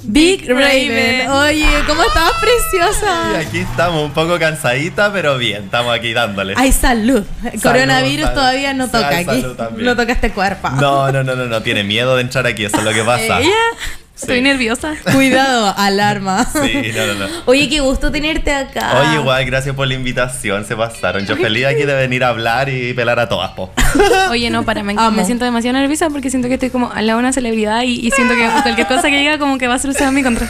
Big 0.03 0.47
Raven. 0.47 1.29
Oye, 1.31 1.65
¿cómo 1.87 2.03
estás, 2.03 2.31
Y 2.37 2.45
preciosa? 2.45 3.39
aquí 3.39 3.57
estamos 3.59 4.03
un 4.05 4.11
poco 4.11 4.37
cansadita, 4.37 5.11
pero 5.11 5.37
bien, 5.39 5.63
estamos 5.65 5.95
aquí 5.95 6.13
dándole. 6.13 6.53
Ay, 6.57 6.71
salud. 6.71 7.23
Coronavirus 7.63 8.25
salud. 8.25 8.35
todavía 8.39 8.73
no 8.75 8.85
toca 8.87 9.07
Ay, 9.09 9.25
aquí. 9.27 9.41
salud. 9.41 9.57
No 9.77 9.95
toca 9.95 10.11
este 10.13 10.31
cuerpo. 10.31 10.69
No, 10.71 11.11
no, 11.11 11.23
no, 11.23 11.35
no, 11.35 11.45
no, 11.45 11.61
tiene 11.63 11.83
miedo 11.83 12.15
de 12.15 12.21
entrar 12.21 12.45
aquí, 12.45 12.65
eso 12.65 12.77
es 12.77 12.83
lo 12.83 12.93
que 12.93 13.03
pasa. 13.05 13.39
Ella. 13.39 13.49
Estoy 14.15 14.41
nerviosa. 14.41 14.93
Cuidado, 15.13 15.73
alarma. 15.77 16.45
Sí, 16.45 16.91
no, 16.95 17.05
no, 17.07 17.13
no. 17.15 17.25
Oye, 17.45 17.69
qué 17.69 17.79
gusto 17.81 18.11
tenerte 18.11 18.53
acá. 18.53 19.01
Oye, 19.01 19.15
igual, 19.19 19.45
gracias 19.45 19.75
por 19.75 19.87
la 19.87 19.93
invitación, 19.93 20.65
se 20.65 20.75
pasaron. 20.75 21.25
Yo 21.25 21.35
feliz 21.37 21.65
aquí 21.65 21.83
de 21.83 21.93
venir 21.93 22.23
a 22.23 22.29
hablar 22.29 22.69
y 22.69 22.93
pelar 22.93 23.19
a 23.19 23.27
todas, 23.29 23.51
po. 23.51 23.71
Oye, 24.29 24.49
no, 24.49 24.63
para, 24.63 24.83
me, 24.83 24.93
me 24.93 25.25
siento 25.25 25.45
demasiado 25.45 25.77
nerviosa 25.77 26.09
porque 26.09 26.29
siento 26.29 26.47
que 26.47 26.55
estoy 26.55 26.69
como 26.69 26.91
al 26.91 27.07
lado 27.07 27.19
de 27.19 27.23
una 27.25 27.33
celebridad 27.33 27.83
y, 27.83 28.05
y 28.05 28.11
siento 28.11 28.33
que 28.35 28.47
cualquier 28.63 28.87
cosa 28.87 29.09
que 29.09 29.17
diga 29.17 29.37
como 29.37 29.57
que 29.57 29.67
va 29.67 29.75
a 29.75 29.79
ser 29.79 29.91
usada 29.91 30.09
en 30.09 30.15
mi 30.15 30.23
contra. 30.23 30.49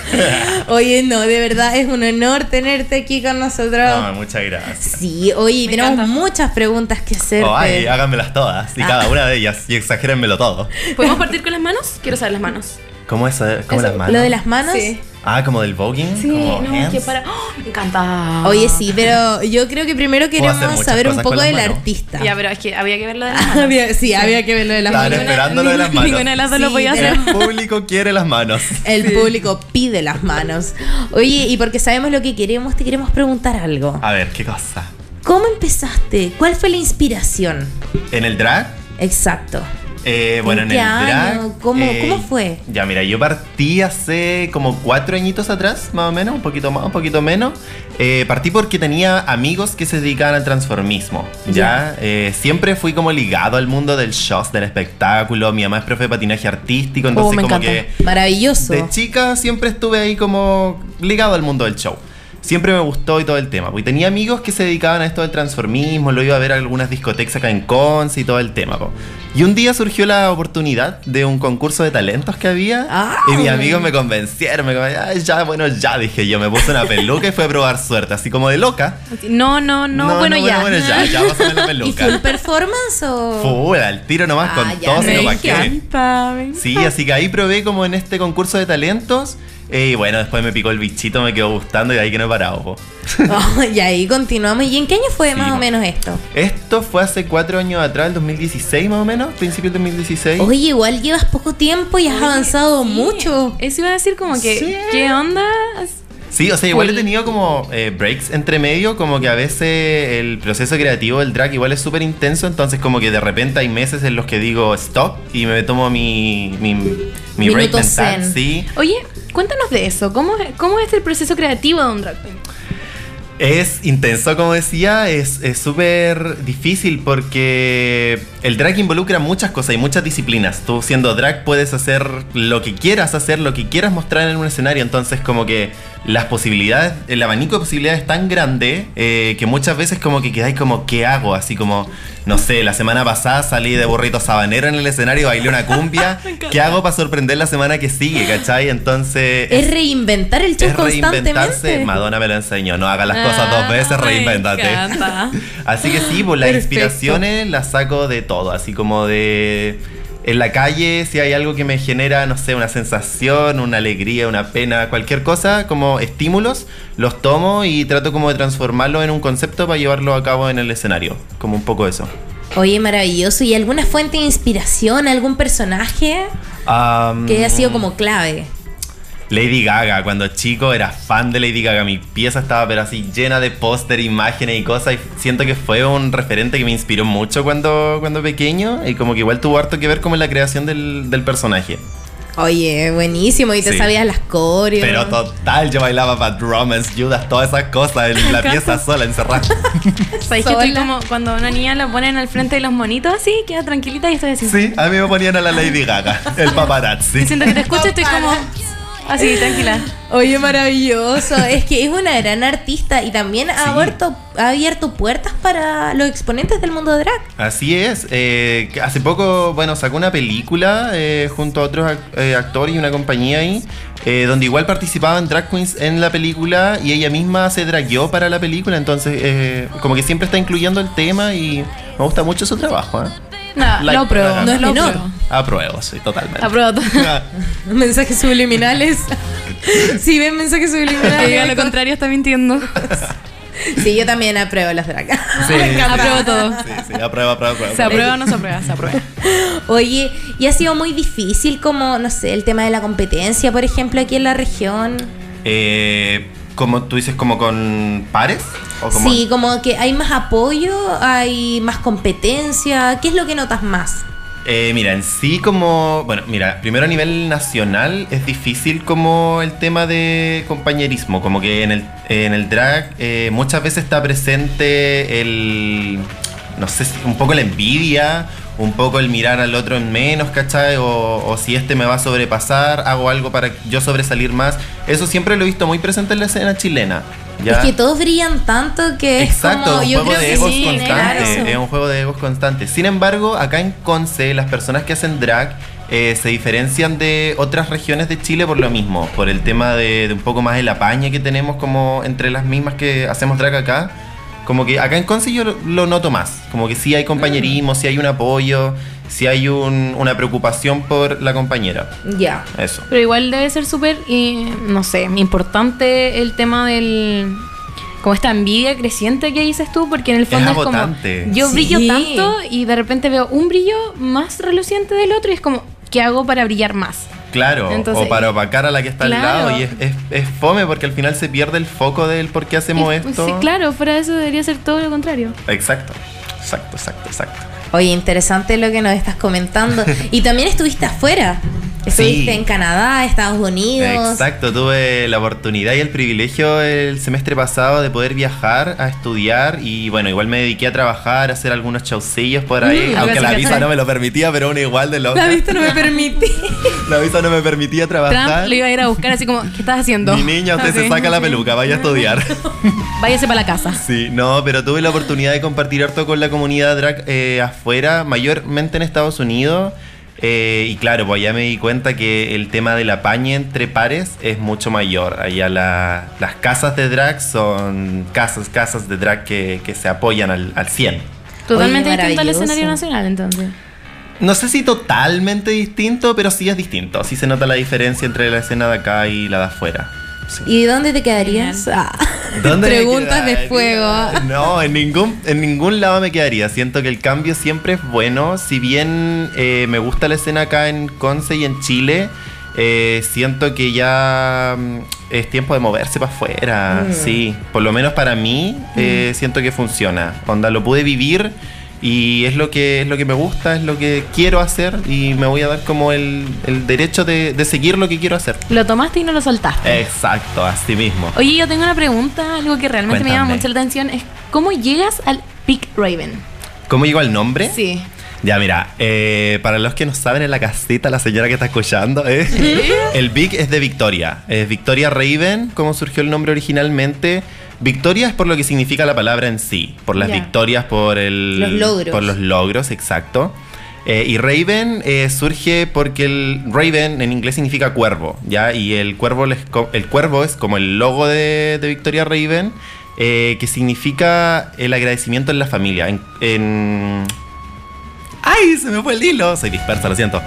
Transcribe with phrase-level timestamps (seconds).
[0.68, 4.02] Oye, no, de verdad es un honor tenerte aquí con nosotros.
[4.02, 5.00] No, muchas gracias.
[5.00, 6.12] Sí, oye, Me tenemos encanta.
[6.12, 7.44] muchas preguntas que hacerte.
[7.46, 8.88] Oh, ay, háganmelas todas, y Ah.
[8.88, 10.70] cada una de ellas, y exagérenmelo todo.
[10.96, 11.96] ¿Podemos partir con las manos?
[12.02, 12.80] Quiero saber las manos.
[13.08, 13.36] ¿Cómo es?
[13.38, 14.14] ¿Cómo Eso, las manos?
[14.14, 14.74] Lo de las manos.
[14.74, 15.00] Sí.
[15.28, 16.16] Ah, como del voguing.
[16.22, 16.92] Sí, como no, hands.
[16.94, 17.22] que para.
[17.28, 17.60] ¡Oh!
[17.60, 18.44] me encanta.
[18.48, 22.24] Oye, sí, pero yo creo que primero queremos saber un poco del artista.
[22.24, 23.98] Ya, pero es que había que ver lo de las manos.
[23.98, 25.24] Sí, había que ver lo de las Estaban manos.
[25.26, 26.12] esperando lo de las manos.
[26.12, 27.28] Ninguna de las dos lo Sí, podía pero- hacer.
[27.28, 28.62] El público quiere las manos.
[28.84, 30.74] El público pide las manos.
[31.12, 34.00] Oye, y porque sabemos lo que queremos, te queremos preguntar algo.
[34.04, 34.84] A ver, ¿qué cosa?
[35.24, 36.34] ¿Cómo empezaste?
[36.38, 37.68] ¿Cuál fue la inspiración?
[38.12, 38.68] ¿En el drag?
[39.00, 39.64] Exacto.
[40.08, 41.10] Eh, bueno, ¿En el drag.
[41.10, 41.54] año?
[41.62, 42.60] ¿Cómo- eh, cómo fue?
[42.72, 46.86] Ya, mira, yo partí hace como cuatro añitos atrás, más o menos, un poquito más,
[46.86, 47.54] un poquito menos.
[47.98, 51.26] Eh, partí porque tenía amigos que se dedicaban al transformismo.
[51.52, 55.52] Ya, Eh, siempre fui como ligado al mundo del show, del espectáculo.
[55.54, 57.68] Mi mamá es profe de patinaje artístico, entonces Oh, me como encanta.
[57.98, 58.74] que Maravilloso.
[58.74, 61.96] de chica siempre estuve ahí como ligado al mundo del show.
[62.46, 63.72] Siempre me gustó y todo el tema.
[63.72, 66.56] Porque tenía amigos que se dedicaban a esto del transformismo, lo iba a ver a
[66.56, 68.78] algunas discotecas acá en Conce y todo el tema.
[68.78, 68.92] po.
[69.34, 72.86] Y un día surgió la oportunidad de un concurso de talentos que había.
[72.90, 73.18] Ah.
[73.34, 76.40] Y mis amigos me convencieron, me convencieron, "Ay, ya, bueno, ya, dije yo.
[76.40, 79.00] Me puse una peluca y fue a probar suerte, así como de loca.
[79.28, 80.60] No, no, no, bueno, ya.
[80.62, 82.06] Bueno, ya, ya, pásame la ¿Y peluca.
[82.06, 83.40] full performance o...?
[83.42, 85.58] Full, al tiro nomás, Ah, con ya, todo, me encanta,
[86.34, 86.60] me encanta.
[86.62, 89.38] Sí, así que ahí probé como en este concurso de talentos.
[89.72, 92.26] Y bueno, después me picó el bichito, me quedó gustando y de ahí que no
[92.26, 92.62] he parado.
[92.64, 92.76] po.
[93.30, 94.66] Oh, y ahí continuamos.
[94.66, 96.18] ¿Y en qué año fue Sí, más o menos esto?
[96.34, 100.42] Esto fue hace cuatro años atrás, el 2016 más o menos, principio del 2016.
[100.42, 103.56] Oye, igual llevas poco tiempo y has avanzado Sí, mucho.
[103.60, 104.76] Eso iba a decir como que, Sí.
[104.92, 105.44] ¿qué onda?
[106.36, 110.20] Sí, o sea, igual he tenido como eh, breaks entre medio, como que a veces
[110.20, 113.70] el proceso creativo del drag igual es súper intenso, entonces como que de repente hay
[113.70, 116.74] meses en los que digo stop y me tomo mi, mi,
[117.38, 118.66] mi break mental, sí.
[118.76, 118.96] Oye,
[119.32, 120.12] cuéntanos de eso.
[120.12, 122.36] ¿Cómo, es- cómo es el proceso creativo de un drag queen?
[123.38, 129.78] Es intenso, como decía, es es súper difícil porque el drag involucra muchas cosas y
[129.78, 130.62] muchas disciplinas.
[130.66, 134.46] Tú siendo drag puedes hacer lo que quieras hacer, lo que quieras mostrar en un
[134.46, 134.82] escenario.
[134.84, 135.72] Entonces como que
[136.08, 140.32] las posibilidades, el abanico de posibilidades es tan grande eh, que muchas veces como que
[140.32, 141.34] quedáis como, ¿qué hago?
[141.34, 141.90] Así como,
[142.28, 146.20] no sé, la semana pasada salí de burrito sabanero en el escenario, bailé una cumbia.
[146.52, 148.28] ¿Qué hago para sorprender la semana que sigue?
[148.28, 148.70] ¿Cachai?
[148.70, 149.48] Entonces...
[149.52, 151.84] Es reinventar el show Es reinventarse.
[151.86, 152.78] Madonna me lo enseñó.
[152.78, 154.62] No haga las cosas dos veces, Ah, reinvéntate.
[154.70, 155.32] encanta.
[155.66, 156.76] Así que sí, pues las Perfecto.
[156.76, 158.52] inspiraciones las saco de todo.
[158.52, 159.80] Así como de.
[160.28, 164.28] En la calle, si hay algo que me genera, no sé, una sensación, una alegría,
[164.28, 166.66] una pena, cualquier cosa, como estímulos,
[166.98, 170.58] los tomo y trato como de transformarlo en un concepto para llevarlo a cabo en
[170.58, 171.16] el escenario.
[171.38, 172.08] Como un poco eso.
[172.56, 173.44] Oye, maravilloso.
[173.44, 176.26] ¿Y alguna fuente de inspiración, algún personaje
[177.28, 178.48] que haya sido como clave?
[179.30, 183.40] Lady Gaga, cuando chico era fan de Lady Gaga, mi pieza estaba pero así llena
[183.40, 187.44] de póster, imágenes y cosas y siento que fue un referente que me inspiró mucho
[187.44, 190.66] cuando, cuando pequeño y como que igual tuvo harto que ver como en la creación
[190.66, 191.80] del, del personaje.
[192.38, 193.54] Oye, buenísimo.
[193.54, 193.78] Y te Sí.
[193.78, 194.86] sabías las coreos.
[194.86, 199.42] Pero total, yo bailaba Bad Romance, Judas, todas esas cosas en la pieza sola, encerrada.
[200.20, 203.14] ¿Sabes que estoy como cuando a una niña la ponen al frente de los monitos
[203.14, 204.50] así, queda tranquilita y estoy así?
[204.50, 207.20] Sí, a mí me ponían a la Lady Gaga, el paparazzi.
[207.20, 208.34] Y siento que te escucho y estoy como
[209.08, 209.80] así, tranquila.
[210.12, 211.36] Oye, maravilloso.
[211.36, 213.70] es que es una gran artista y también ha, Sí.
[213.70, 217.20] abierto, ha abierto puertas para los exponentes del mundo drag.
[217.38, 218.08] Así es.
[218.12, 222.78] eh, hace poco, bueno, sacó una película eh, junto a otros ac- eh, actores y
[222.78, 223.64] una compañía ahí,
[224.06, 228.30] eh, donde igual participaban drag queens en la película y ella misma se dragueó para
[228.30, 231.66] la película, entonces eh, como que siempre está incluyendo el tema y
[231.98, 233.04] me gusta mucho su trabajo.
[233.04, 233.08] ¿eh?
[233.56, 234.42] No, Like lo apruebo.
[234.42, 234.96] No es lo menor.
[235.30, 235.82] apruebo.
[235.82, 236.46] Sí, totalmente.
[236.46, 236.86] Apruebo todo.
[237.72, 238.98] Mensajes subliminales.
[240.02, 241.48] si ven mensajes Que diga subliminales.
[241.48, 242.60] lo contrario está mintiendo.
[243.82, 245.08] Sí, yo también apruebo las drag.
[245.48, 246.52] Sí, sí, Apruebo todo.
[246.52, 247.76] Sí, sí, apruebo, apruebo, apruebo.
[247.76, 248.62] ¿Se aprueba o no se aprueba?
[248.62, 249.00] Se aprueba.
[249.68, 253.64] Oye, y ha sido muy difícil como, no sé, el tema de la competencia, por
[253.64, 254.98] ejemplo, aquí en la región.
[255.46, 258.44] Eh, como tú dices, como con pares.
[258.82, 263.00] Como- Sí, como que hay más apoyo, hay más competencia.
[263.02, 264.04] ¿Qué es lo que notas más?
[264.48, 269.54] Eh, mira, en sí como, bueno, mira, primero a nivel nacional es difícil como el
[269.58, 275.20] tema de compañerismo, como que en el, en el drag eh, muchas veces está presente
[275.22, 275.98] el,
[276.60, 278.28] no sé, un poco la envidia,
[278.60, 280.76] un poco el mirar al otro en menos, ¿cachai?
[280.78, 284.60] O, o si este me va a sobrepasar, hago algo para yo sobresalir más.
[284.86, 287.02] Eso siempre lo he visto muy presente en la escena chilena.
[287.44, 287.54] ¿Ya?
[287.54, 289.82] Es que todos brillan tanto que Exacto, es como.
[289.84, 290.86] un Yo juego creo de que egos sí, constante.
[290.94, 291.20] claro.
[291.50, 292.68] Es un juego de egos constante.
[292.68, 295.56] Sin embargo, acá en Conce, las personas que hacen drag
[295.90, 300.08] eh, se diferencian de otras regiones de Chile por lo mismo, por el tema de,
[300.08, 303.56] de un poco más el apañe que tenemos como entre las mismas que hacemos drag
[303.56, 303.92] acá.
[304.46, 307.74] Como que acá en Conce yo lo, lo noto más, como que sí hay compañerismo,
[307.74, 308.76] sí hay un apoyo,
[309.08, 311.90] sí hay un- una preocupación por la compañera.
[312.18, 312.44] Ya.
[312.58, 312.84] Eso.
[312.90, 317.36] Pero igual debe ser súper, eh, no sé, importante el tema del...
[318.02, 320.96] Como esta envidia creciente que dices tú, porque en el fondo es, como...
[321.34, 321.54] Yo Sí.
[321.56, 325.64] brillo tanto y de repente veo un brillo más reluciente del otro y es como,
[325.90, 327.08] ¿qué hago para brillar más?
[327.32, 329.28] Claro, Entonces- o para opacar a la que está Claro.
[329.28, 332.28] al lado y es, es, es fome porque al final se pierde el foco del
[332.28, 333.26] por qué hacemos Es- esto.
[333.26, 335.32] Sí, claro, fuera de eso debería ser todo lo contrario.
[335.48, 335.92] Exacto,
[336.40, 337.42] exacto, exacto, exacto.
[337.76, 339.84] Oye, interesante lo que nos estás comentando.
[340.12, 341.42] y también estuviste afuera.
[341.86, 342.30] Estuviste Sí.
[342.30, 344.12] en Canadá, Estados Unidos.
[344.12, 349.60] Exacto, tuve la oportunidad y el privilegio el semestre pasado de poder viajar a estudiar
[349.62, 353.20] y bueno, igual me dediqué a trabajar, a hacer algunos showcillos por ahí, Mm, aunque
[353.20, 355.22] la visa no me lo permitía, pero uno igual de loca.
[355.28, 356.32] La vista no me permite.
[356.90, 358.28] La visa no me permitía trabajar.
[358.28, 360.16] Trump lo iba a ir a buscar así como, ¿qué estás haciendo?
[360.16, 362.24] Mi niña, usted se saca la peluca, vaya a estudiar.
[363.02, 363.74] Váyase para la casa.
[363.74, 368.04] Sí, no, pero tuve la oportunidad de compartir harto con la comunidad drag eh, afuera,
[368.04, 369.74] mayormente en Estados Unidos.
[370.20, 374.12] Eh, y claro, pues allá me di cuenta que el tema del apañe entre pares
[374.22, 375.20] es mucho mayor.
[375.20, 380.32] Allá la- las casas de drag son casas, casas de drag que, que se apoyan
[380.32, 381.02] al, al 100.
[381.48, 383.50] Totalmente Oye, distinto al escenario nacional, entonces.
[384.22, 387.04] No sé si totalmente distinto, pero sí es distinto.
[387.04, 389.92] Sí se nota la diferencia entre la escena de acá y la de afuera.
[390.28, 390.44] Sí.
[390.46, 391.68] ¿Y dónde te quedarías?
[391.68, 391.92] Ah.
[392.44, 394.12] ¿Dónde me Preguntas de fuego.
[394.28, 396.50] No, en ningún, en ningún lado me quedaría.
[396.50, 398.38] Siento que el cambio siempre es bueno.
[398.38, 402.10] Si bien eh, me gusta la escena acá en Conce y en Chile,
[402.58, 406.88] eh, siento que ya mm, es tiempo de moverse para afuera.
[406.92, 410.22] Sí, por lo menos para mí, eh, siento que funciona.
[410.28, 411.32] Onda, lo pude vivir.
[411.82, 415.14] Y es lo que es lo que me gusta, es lo que quiero hacer y
[415.14, 418.36] me voy a dar como el, el derecho de, de seguir lo que quiero hacer.
[418.50, 419.82] Lo tomaste y no lo soltaste.
[419.82, 421.12] Exacto, así mismo.
[421.18, 423.38] Oye, yo tengo una pregunta, algo que realmente me llama Cuéntame.
[423.38, 426.14] mucho la atención, es ¿cómo llegas al Peak Raven?
[426.68, 427.52] ¿Cómo llegó el nombre?
[427.54, 427.82] Sí.
[428.24, 431.46] Ya, mira, eh, para los que no saben en la casita, la señora que está
[431.46, 432.28] escuchando, ¿eh?
[432.96, 434.24] el Big es de Victoria.
[434.28, 437.22] Es Victoria Raven, como surgió el nombre originalmente.
[437.60, 440.16] Victoria es por lo que significa la palabra en sí, por las Ya.
[440.16, 441.92] victorias, por el, Los logros.
[441.92, 443.34] por los logros, exacto.
[443.88, 448.52] Eh, y Raven eh, surge porque el Raven en inglés significa cuervo, ¿ya?
[448.52, 449.38] Y el cuervo, les
[449.74, 452.52] el cuervo es como el logo de, de Victoria Raven,
[452.98, 455.88] eh, que significa el agradecimiento en la familia.
[455.88, 457.04] En, en-
[458.26, 458.58] ¡Ay!
[458.58, 459.38] Se me fue el hilo.
[459.38, 460.22] Soy dispersa, lo siento.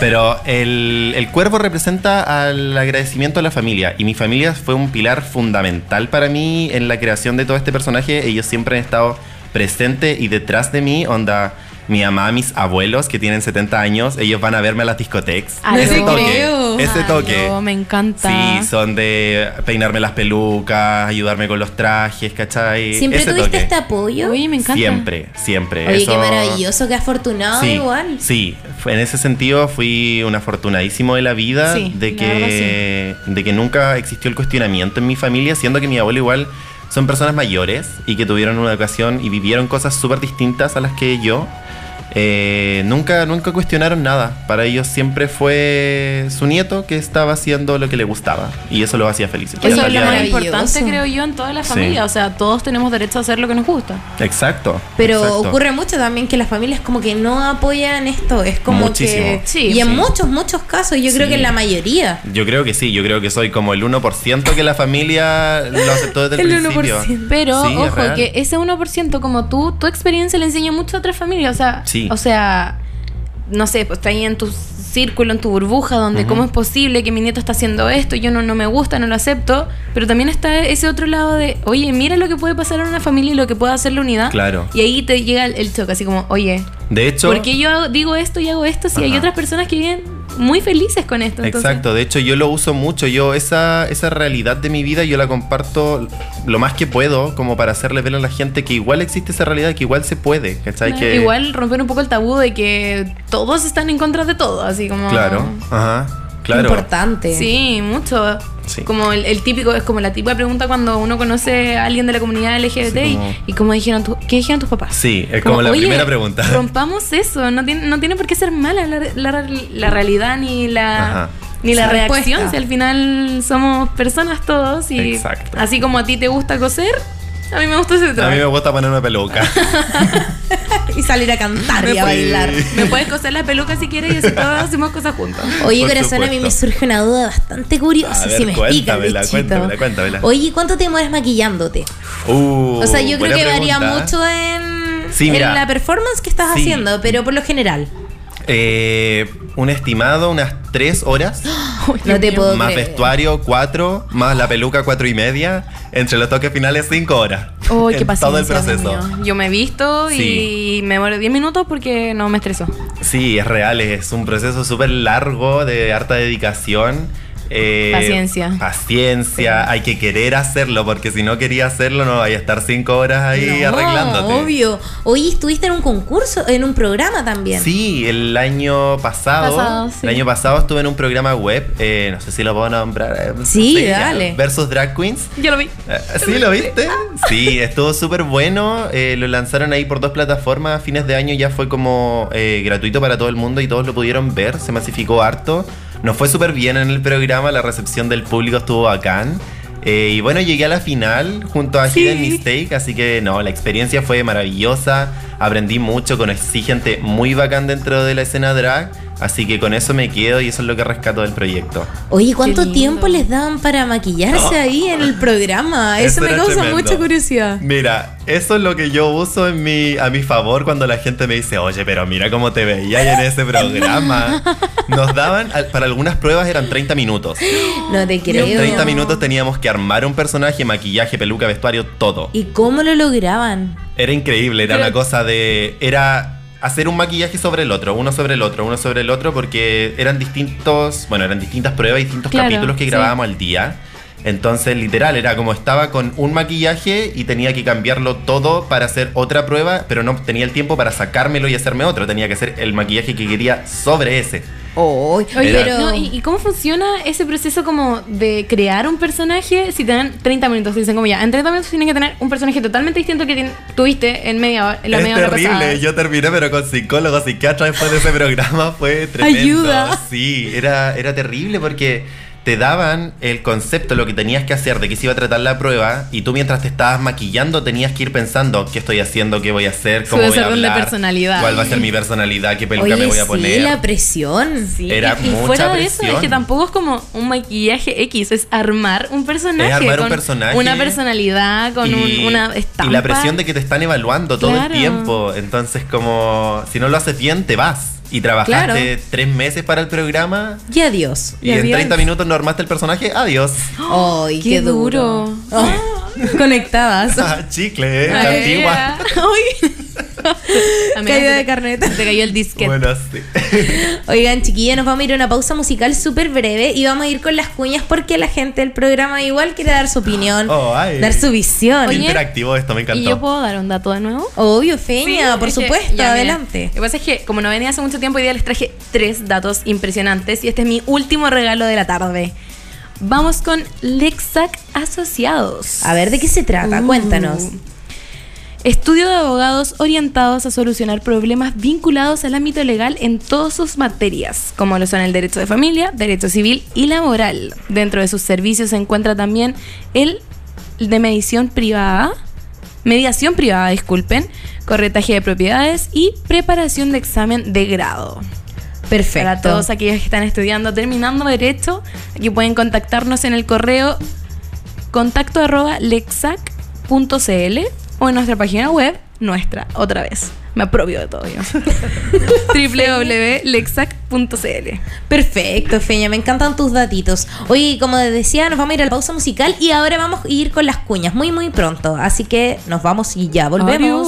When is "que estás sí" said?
146.22-146.60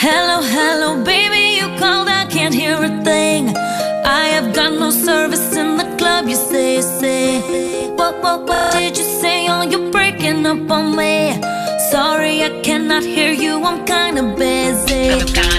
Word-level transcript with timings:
Hello, 0.00 0.40
hello, 0.40 1.04
baby, 1.04 1.58
you 1.58 1.66
called, 1.76 2.08
I 2.08 2.24
can't 2.30 2.54
hear 2.54 2.82
a 2.82 3.02
thing. 3.02 3.52
I 4.04 4.28
have 4.34 4.54
got 4.54 4.72
no 4.72 4.90
service 4.90 5.56
in 5.56 5.76
the 5.76 5.84
club, 5.98 6.28
you 6.28 6.36
say, 6.36 6.80
say. 6.80 7.40
What, 7.96 8.22
what, 8.22 8.46
what 8.48 8.72
did 8.72 8.96
you 8.96 9.04
say? 9.04 9.46
Oh, 9.48 9.62
you're 9.62 9.90
breaking 9.90 10.46
up 10.46 10.70
on 10.70 10.96
me. 10.96 11.40
Sorry, 11.90 12.42
I 12.42 12.60
cannot 12.62 13.02
hear 13.02 13.32
you, 13.32 13.62
I'm 13.64 13.84
kinda 13.84 14.22
busy. 14.36 15.57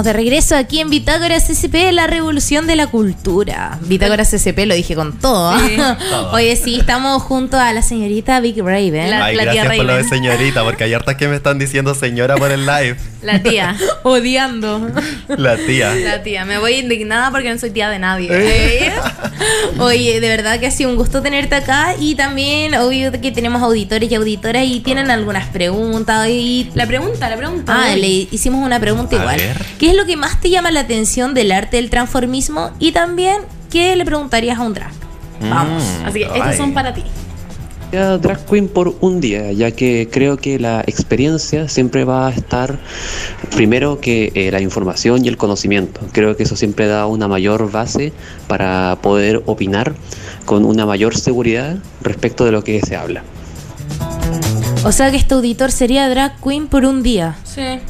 estamos 0.00 0.04
de 0.04 0.12
regreso 0.14 0.56
aquí 0.56 0.80
en 0.80 0.88
Bitácora 0.88 1.38
CCP, 1.40 1.92
la 1.92 2.06
revolución 2.06 2.66
de 2.66 2.74
la 2.74 2.86
cultura. 2.86 3.78
Bitácora 3.82 4.24
CCP 4.24 4.60
lo 4.64 4.74
dije 4.74 4.94
con 4.94 5.18
todo. 5.18 5.58
Sí. 5.58 5.76
todo. 6.10 6.32
Oye, 6.32 6.56
sí, 6.56 6.78
estamos 6.80 7.22
junto 7.22 7.58
a 7.58 7.72
la 7.72 7.82
señorita 7.82 8.40
Big 8.40 8.56
Raven. 8.58 9.10
La, 9.10 9.26
Ay, 9.26 9.36
la 9.36 9.44
gracias 9.44 9.68
tía 9.68 9.76
por 9.76 9.84
lo 9.84 9.96
de 9.96 10.04
señorita, 10.04 10.64
porque 10.64 10.84
hay 10.84 10.94
hartas 10.94 11.16
que 11.16 11.28
me 11.28 11.36
están 11.36 11.58
diciendo 11.58 11.94
señora 11.94 12.36
por 12.36 12.50
el 12.50 12.64
live. 12.64 12.96
La 13.22 13.42
tía. 13.42 13.76
Odiando. 14.02 14.90
La 15.28 15.56
tía. 15.56 15.94
La 15.94 16.22
tía. 16.22 16.46
Me 16.46 16.58
voy 16.58 16.74
indignada 16.74 17.30
porque 17.30 17.50
no 17.50 17.58
soy 17.58 17.70
tía 17.70 17.90
de 17.90 17.98
nadie. 17.98 18.28
¿Eh? 18.30 18.92
Oye, 19.78 20.20
de 20.20 20.28
verdad 20.28 20.58
que 20.60 20.66
ha 20.66 20.70
sido 20.70 20.90
un 20.90 20.96
gusto 20.96 21.22
tenerte 21.22 21.54
acá 21.54 21.94
y 21.98 22.14
también 22.14 22.74
obvio 22.74 23.12
que 23.12 23.30
tenemos 23.30 23.62
auditores 23.62 24.10
y 24.10 24.14
auditoras 24.14 24.64
y 24.66 24.80
tienen 24.80 25.10
algunas 25.10 25.48
preguntas 25.48 26.28
y 26.28 26.70
la 26.74 26.86
pregunta, 26.86 27.28
la 27.28 27.36
pregunta. 27.36 27.74
Ah, 27.76 27.96
le 27.96 28.08
hicimos 28.30 28.64
una 28.64 28.80
pregunta 28.80 29.16
igual. 29.16 29.40
¿Qué 29.78 29.90
es 29.90 29.94
lo 29.94 30.04
que 30.06 30.16
más 30.16 30.40
te 30.40 30.50
llama 30.50 30.70
la 30.70 30.80
atención 30.80 31.34
del 31.34 31.52
arte 31.52 31.76
del 31.76 31.90
transformismo 31.90 32.70
y 32.78 32.92
también 32.92 33.42
qué 33.70 33.96
le 33.96 34.04
preguntarías 34.04 34.58
a 34.58 34.62
un 34.62 34.74
drag? 34.74 34.92
Vamos. 35.40 35.82
Mm, 35.82 36.06
Así 36.06 36.18
que 36.18 36.26
ay. 36.26 36.40
estos 36.40 36.56
son 36.56 36.74
para 36.74 36.92
ti 36.92 37.02
a 37.96 38.18
drag 38.18 38.44
queen 38.46 38.68
por 38.68 38.94
un 39.00 39.20
día, 39.20 39.52
ya 39.52 39.70
que 39.70 40.08
creo 40.10 40.36
que 40.36 40.58
la 40.58 40.80
experiencia 40.86 41.68
siempre 41.68 42.04
va 42.04 42.28
a 42.28 42.30
estar 42.30 42.78
primero 43.54 44.00
que 44.00 44.32
eh, 44.34 44.50
la 44.50 44.60
información 44.60 45.24
y 45.24 45.28
el 45.28 45.36
conocimiento. 45.36 46.00
Creo 46.12 46.36
que 46.36 46.44
eso 46.44 46.56
siempre 46.56 46.86
da 46.86 47.06
una 47.06 47.28
mayor 47.28 47.70
base 47.70 48.12
para 48.46 48.98
poder 49.02 49.42
opinar 49.46 49.94
con 50.44 50.64
una 50.64 50.86
mayor 50.86 51.16
seguridad 51.16 51.76
respecto 52.02 52.44
de 52.44 52.52
lo 52.52 52.64
que 52.64 52.80
se 52.80 52.96
habla. 52.96 53.22
O 54.84 54.92
sea 54.92 55.10
que 55.10 55.16
este 55.16 55.34
auditor 55.34 55.70
sería 55.72 56.08
drag 56.08 56.40
queen 56.40 56.66
por 56.66 56.84
un 56.84 57.02
día. 57.02 57.36
Sí. 57.44 57.80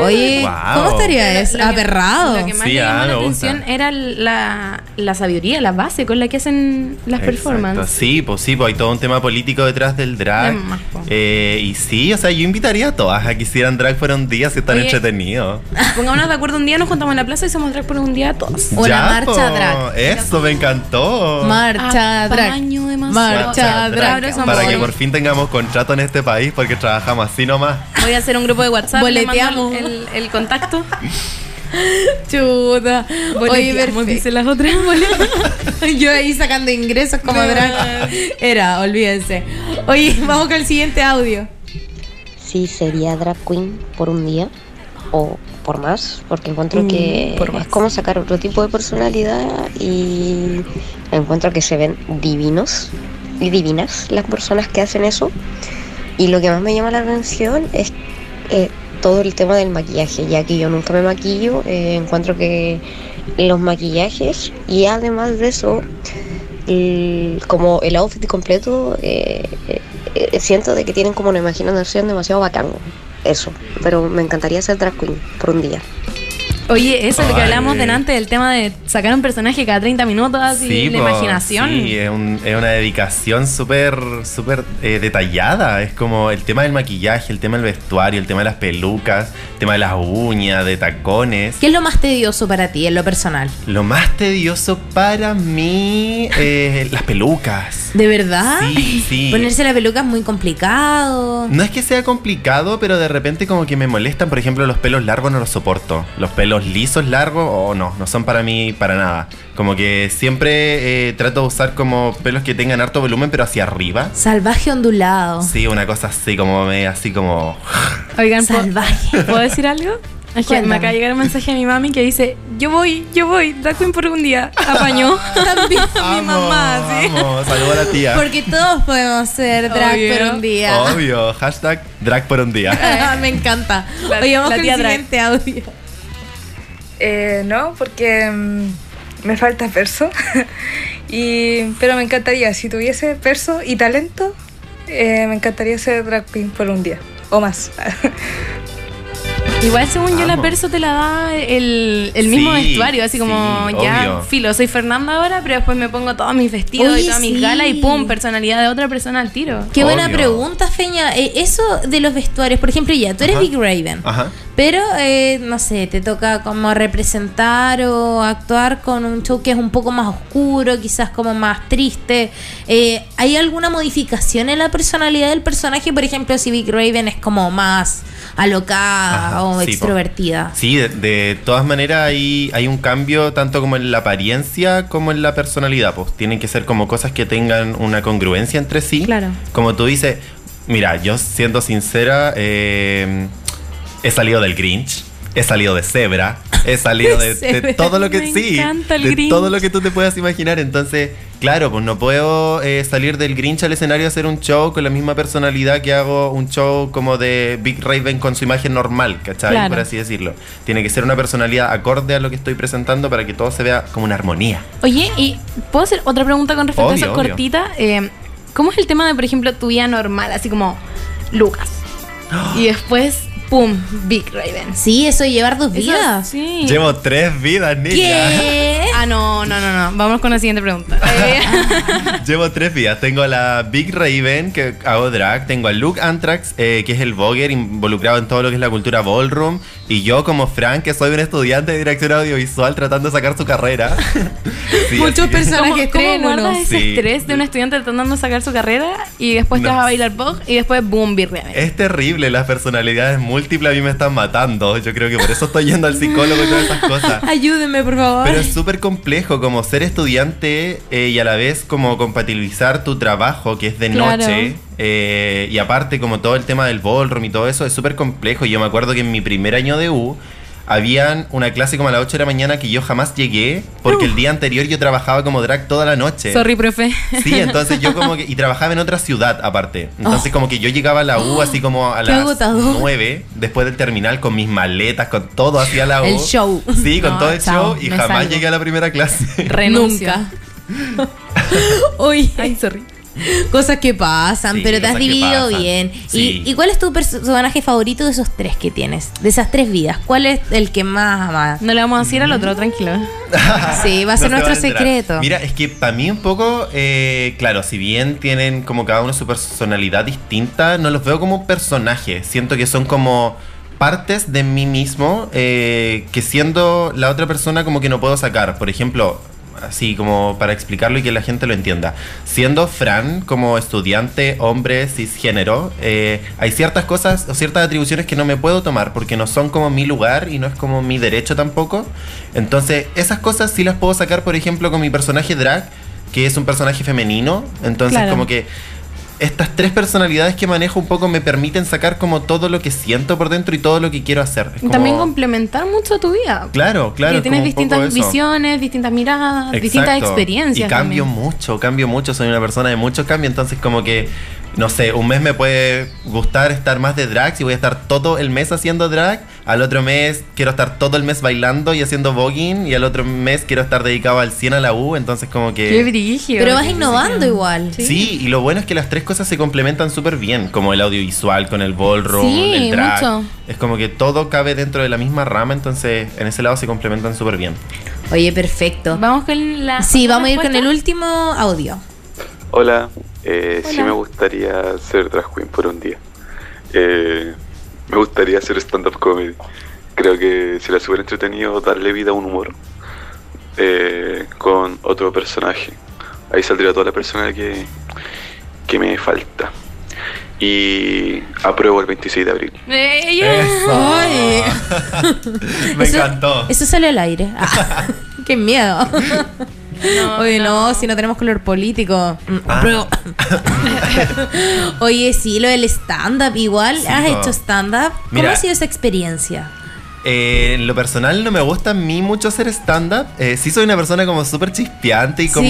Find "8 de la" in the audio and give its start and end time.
272.02-272.26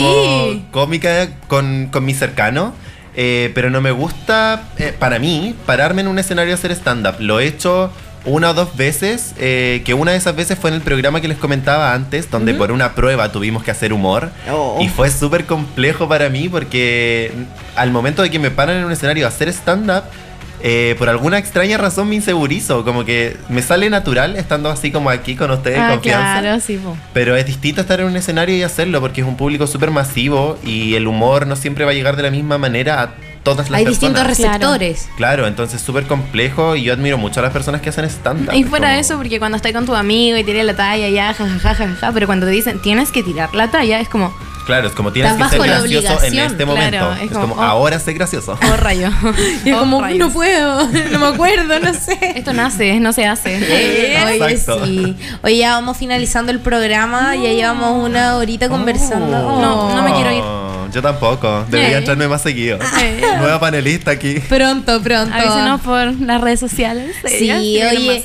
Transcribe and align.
Sí. 0.53 0.65
cómica 0.71 1.29
con, 1.47 1.89
con 1.93 2.05
mi 2.05 2.15
cercano. 2.15 2.73
Eh, 3.21 3.51
pero 3.55 3.69
no 3.69 3.81
me 3.81 3.91
gusta, 3.91 4.69
eh, 4.79 4.95
para 4.97 5.19
mí, 5.19 5.55
pararme 5.67 6.03
en 6.03 6.09
un 6.09 6.19
escenario 6.19 6.53
a 6.53 6.55
hacer 6.57 6.71
stand-up. 6.73 7.17
Lo 7.19 7.41
he 7.41 7.47
hecho 7.47 7.91
una 8.25 8.51
o 8.51 8.55
dos 8.55 8.77
veces, 8.77 9.35
eh, 9.39 9.83
que 9.85 9.95
una 9.95 10.13
de 10.13 10.19
esas 10.19 10.37
veces 10.37 10.59
fue 10.59 10.71
en 10.71 10.75
el 10.77 10.83
programa 10.83 11.21
que 11.21 11.29
les 11.29 11.39
comentaba 11.39 11.95
antes, 11.95 12.31
donde 12.31 12.53
por 12.55 12.73
una 12.73 12.95
prueba 12.95 13.33
tuvimos 13.33 13.63
que 13.63 13.71
hacer 13.71 13.93
humor. 13.93 14.31
Oh. 14.51 14.79
Y 14.81 14.89
fue 14.89 15.11
súper 15.11 15.45
complejo 15.47 16.09
para 16.09 16.29
mí 16.29 16.49
porque 16.49 17.33
al 17.77 17.91
momento 17.91 18.23
de 18.23 18.31
que 18.31 18.39
me 18.39 18.51
paran 18.51 18.77
en 18.79 18.85
un 18.85 18.93
escenario 18.93 19.25
a 19.25 19.29
hacer 19.29 19.49
stand-up, 19.49 20.03
eh, 20.61 20.97
por 20.99 21.09
alguna 21.09 21.39
extraña 21.39 21.79
razón 21.79 22.09
me 22.09 22.17
insegurizo, 22.17 22.85
como 22.85 23.05
que 23.05 23.37
me 23.49 23.63
sale 23.63 23.89
natural 23.91 24.35
estando 24.35 24.69
así 24.71 24.91
como 24.91 25.09
aquí 25.09 25.37
con 25.37 25.53
ustedes 25.53 25.79
Ah, 25.79 25.91
confianza. 25.93 26.41
claro, 26.41 26.61
sí, 26.61 26.77
po. 26.83 26.97
Pero 27.13 27.37
es 27.37 27.47
distinto 27.47 27.81
estar 27.81 28.01
en 28.01 28.07
un 28.07 28.17
escenario 28.17 28.57
y 28.57 28.63
hacerlo 28.65 29.01
porque 29.01 29.21
es 29.21 29.27
un 29.27 29.37
público 29.37 29.69
súper 29.69 29.93
masivo 29.93 30.59
y 30.65 30.97
el 30.97 31.07
humor 31.07 31.47
no 31.47 31.55
siempre 31.55 31.85
va 31.85 31.93
a 31.93 31.95
llegar 31.95 32.17
de 32.17 32.25
la 32.25 32.31
misma 32.33 32.59
manera 32.59 33.03
a 33.05 33.11
todas 33.55 33.71
las 33.71 33.79
Hay 33.79 33.85
personas. 33.85 34.01
distintos 34.01 34.27
receptores. 34.27 35.09
Claro, 35.17 35.47
entonces 35.47 35.81
súper 35.81 36.07
complejo 36.07 36.77
y 36.77 36.83
yo 36.83 36.93
admiro 36.93 37.19
mucho 37.19 37.41
a 37.41 37.43
las 37.43 37.53
personas 37.53 37.81
que 37.81 37.89
hacen 37.91 38.05
stand-up. 38.07 38.55
Y 38.55 38.65
fuera 38.65 38.87
como- 38.87 38.95
de 38.95 39.01
eso, 39.01 39.17
porque 39.17 39.39
cuando 39.39 39.57
estás 39.57 39.73
con 39.73 39.87
tu 39.87 39.95
amigo 39.95 40.37
y 40.37 40.45
tiras 40.45 40.65
la 40.65 40.75
talla, 40.77 41.09
ya, 41.09 41.33
jajaja, 41.35 41.75
jajaja, 41.75 42.13
pero 42.13 42.27
cuando 42.27 42.47
te 42.47 42.53
dicen 42.53 42.81
tienes 42.81 43.11
que 43.11 43.23
tirar 43.23 43.55
la 43.55 43.71
talla, 43.71 44.01
es 44.01 44.09
como, 44.09 44.33
Claro, 44.67 44.89
es 44.89 44.93
como 44.93 45.13
tienes 45.13 45.33
que 45.33 45.49
ser 45.49 45.61
gracioso 45.63 46.23
en 46.25 46.39
este 46.39 46.57
claro, 46.57 46.67
momento. 46.67 47.13
es 47.15 47.23
es 47.23 47.31
como, 47.31 47.49
como, 47.55 47.63
oh. 47.63 47.65
ahora 47.65 47.99
sé 47.99 48.13
gracioso. 48.13 48.59
oh 48.71 48.77
rayo. 48.77 49.09
Y 49.65 49.71
es 49.71 49.75
Oh, 49.75 49.79
como, 49.81 50.03
rayos. 50.03 50.19
no 50.19 50.31
puedo, 50.31 50.87
no 51.11 51.19
me 51.21 51.27
acuerdo, 51.27 51.81
no 51.81 51.95
sé. 51.95 52.19
Esto 52.37 52.53
nace, 52.53 53.01
no 53.01 53.15
se 53.15 53.25
hace. 53.27 53.57
Oye, 54.27 54.47
Exacto. 54.53 54.85
sí. 54.85 55.17
Oye, 55.43 55.57
ya 55.57 55.71
vamos 55.73 55.97
finalizando 55.97 56.53
el 56.53 56.61
programa. 56.61 57.35
Ya 57.35 57.51
llevamos 57.55 58.05
una 58.05 58.37
horita 58.37 58.69
conversando. 58.69 59.39
Oh. 59.49 59.59
No, 59.63 59.97
no 59.97 60.03
me 60.03 60.13
quiero 60.13 60.33
ir. 60.33 60.78
Yo 60.93 61.03
tampoco. 61.03 61.65
Debería 61.71 61.97
Eh. 61.97 61.99
entrarme 61.99 62.29
más 62.29 62.43
seguido. 62.43 62.79
Nueva 63.39 63.61
panelista 63.61 64.11
aquí. 64.13 64.41
Pronto, 64.49 65.01
pronto. 65.03 65.35
Avísenos 65.35 65.81
por 65.81 66.21
las 66.21 66.41
redes 66.41 66.61
sociales. 66.61 67.15
Sí, 67.27 67.51
oye, 67.51 68.23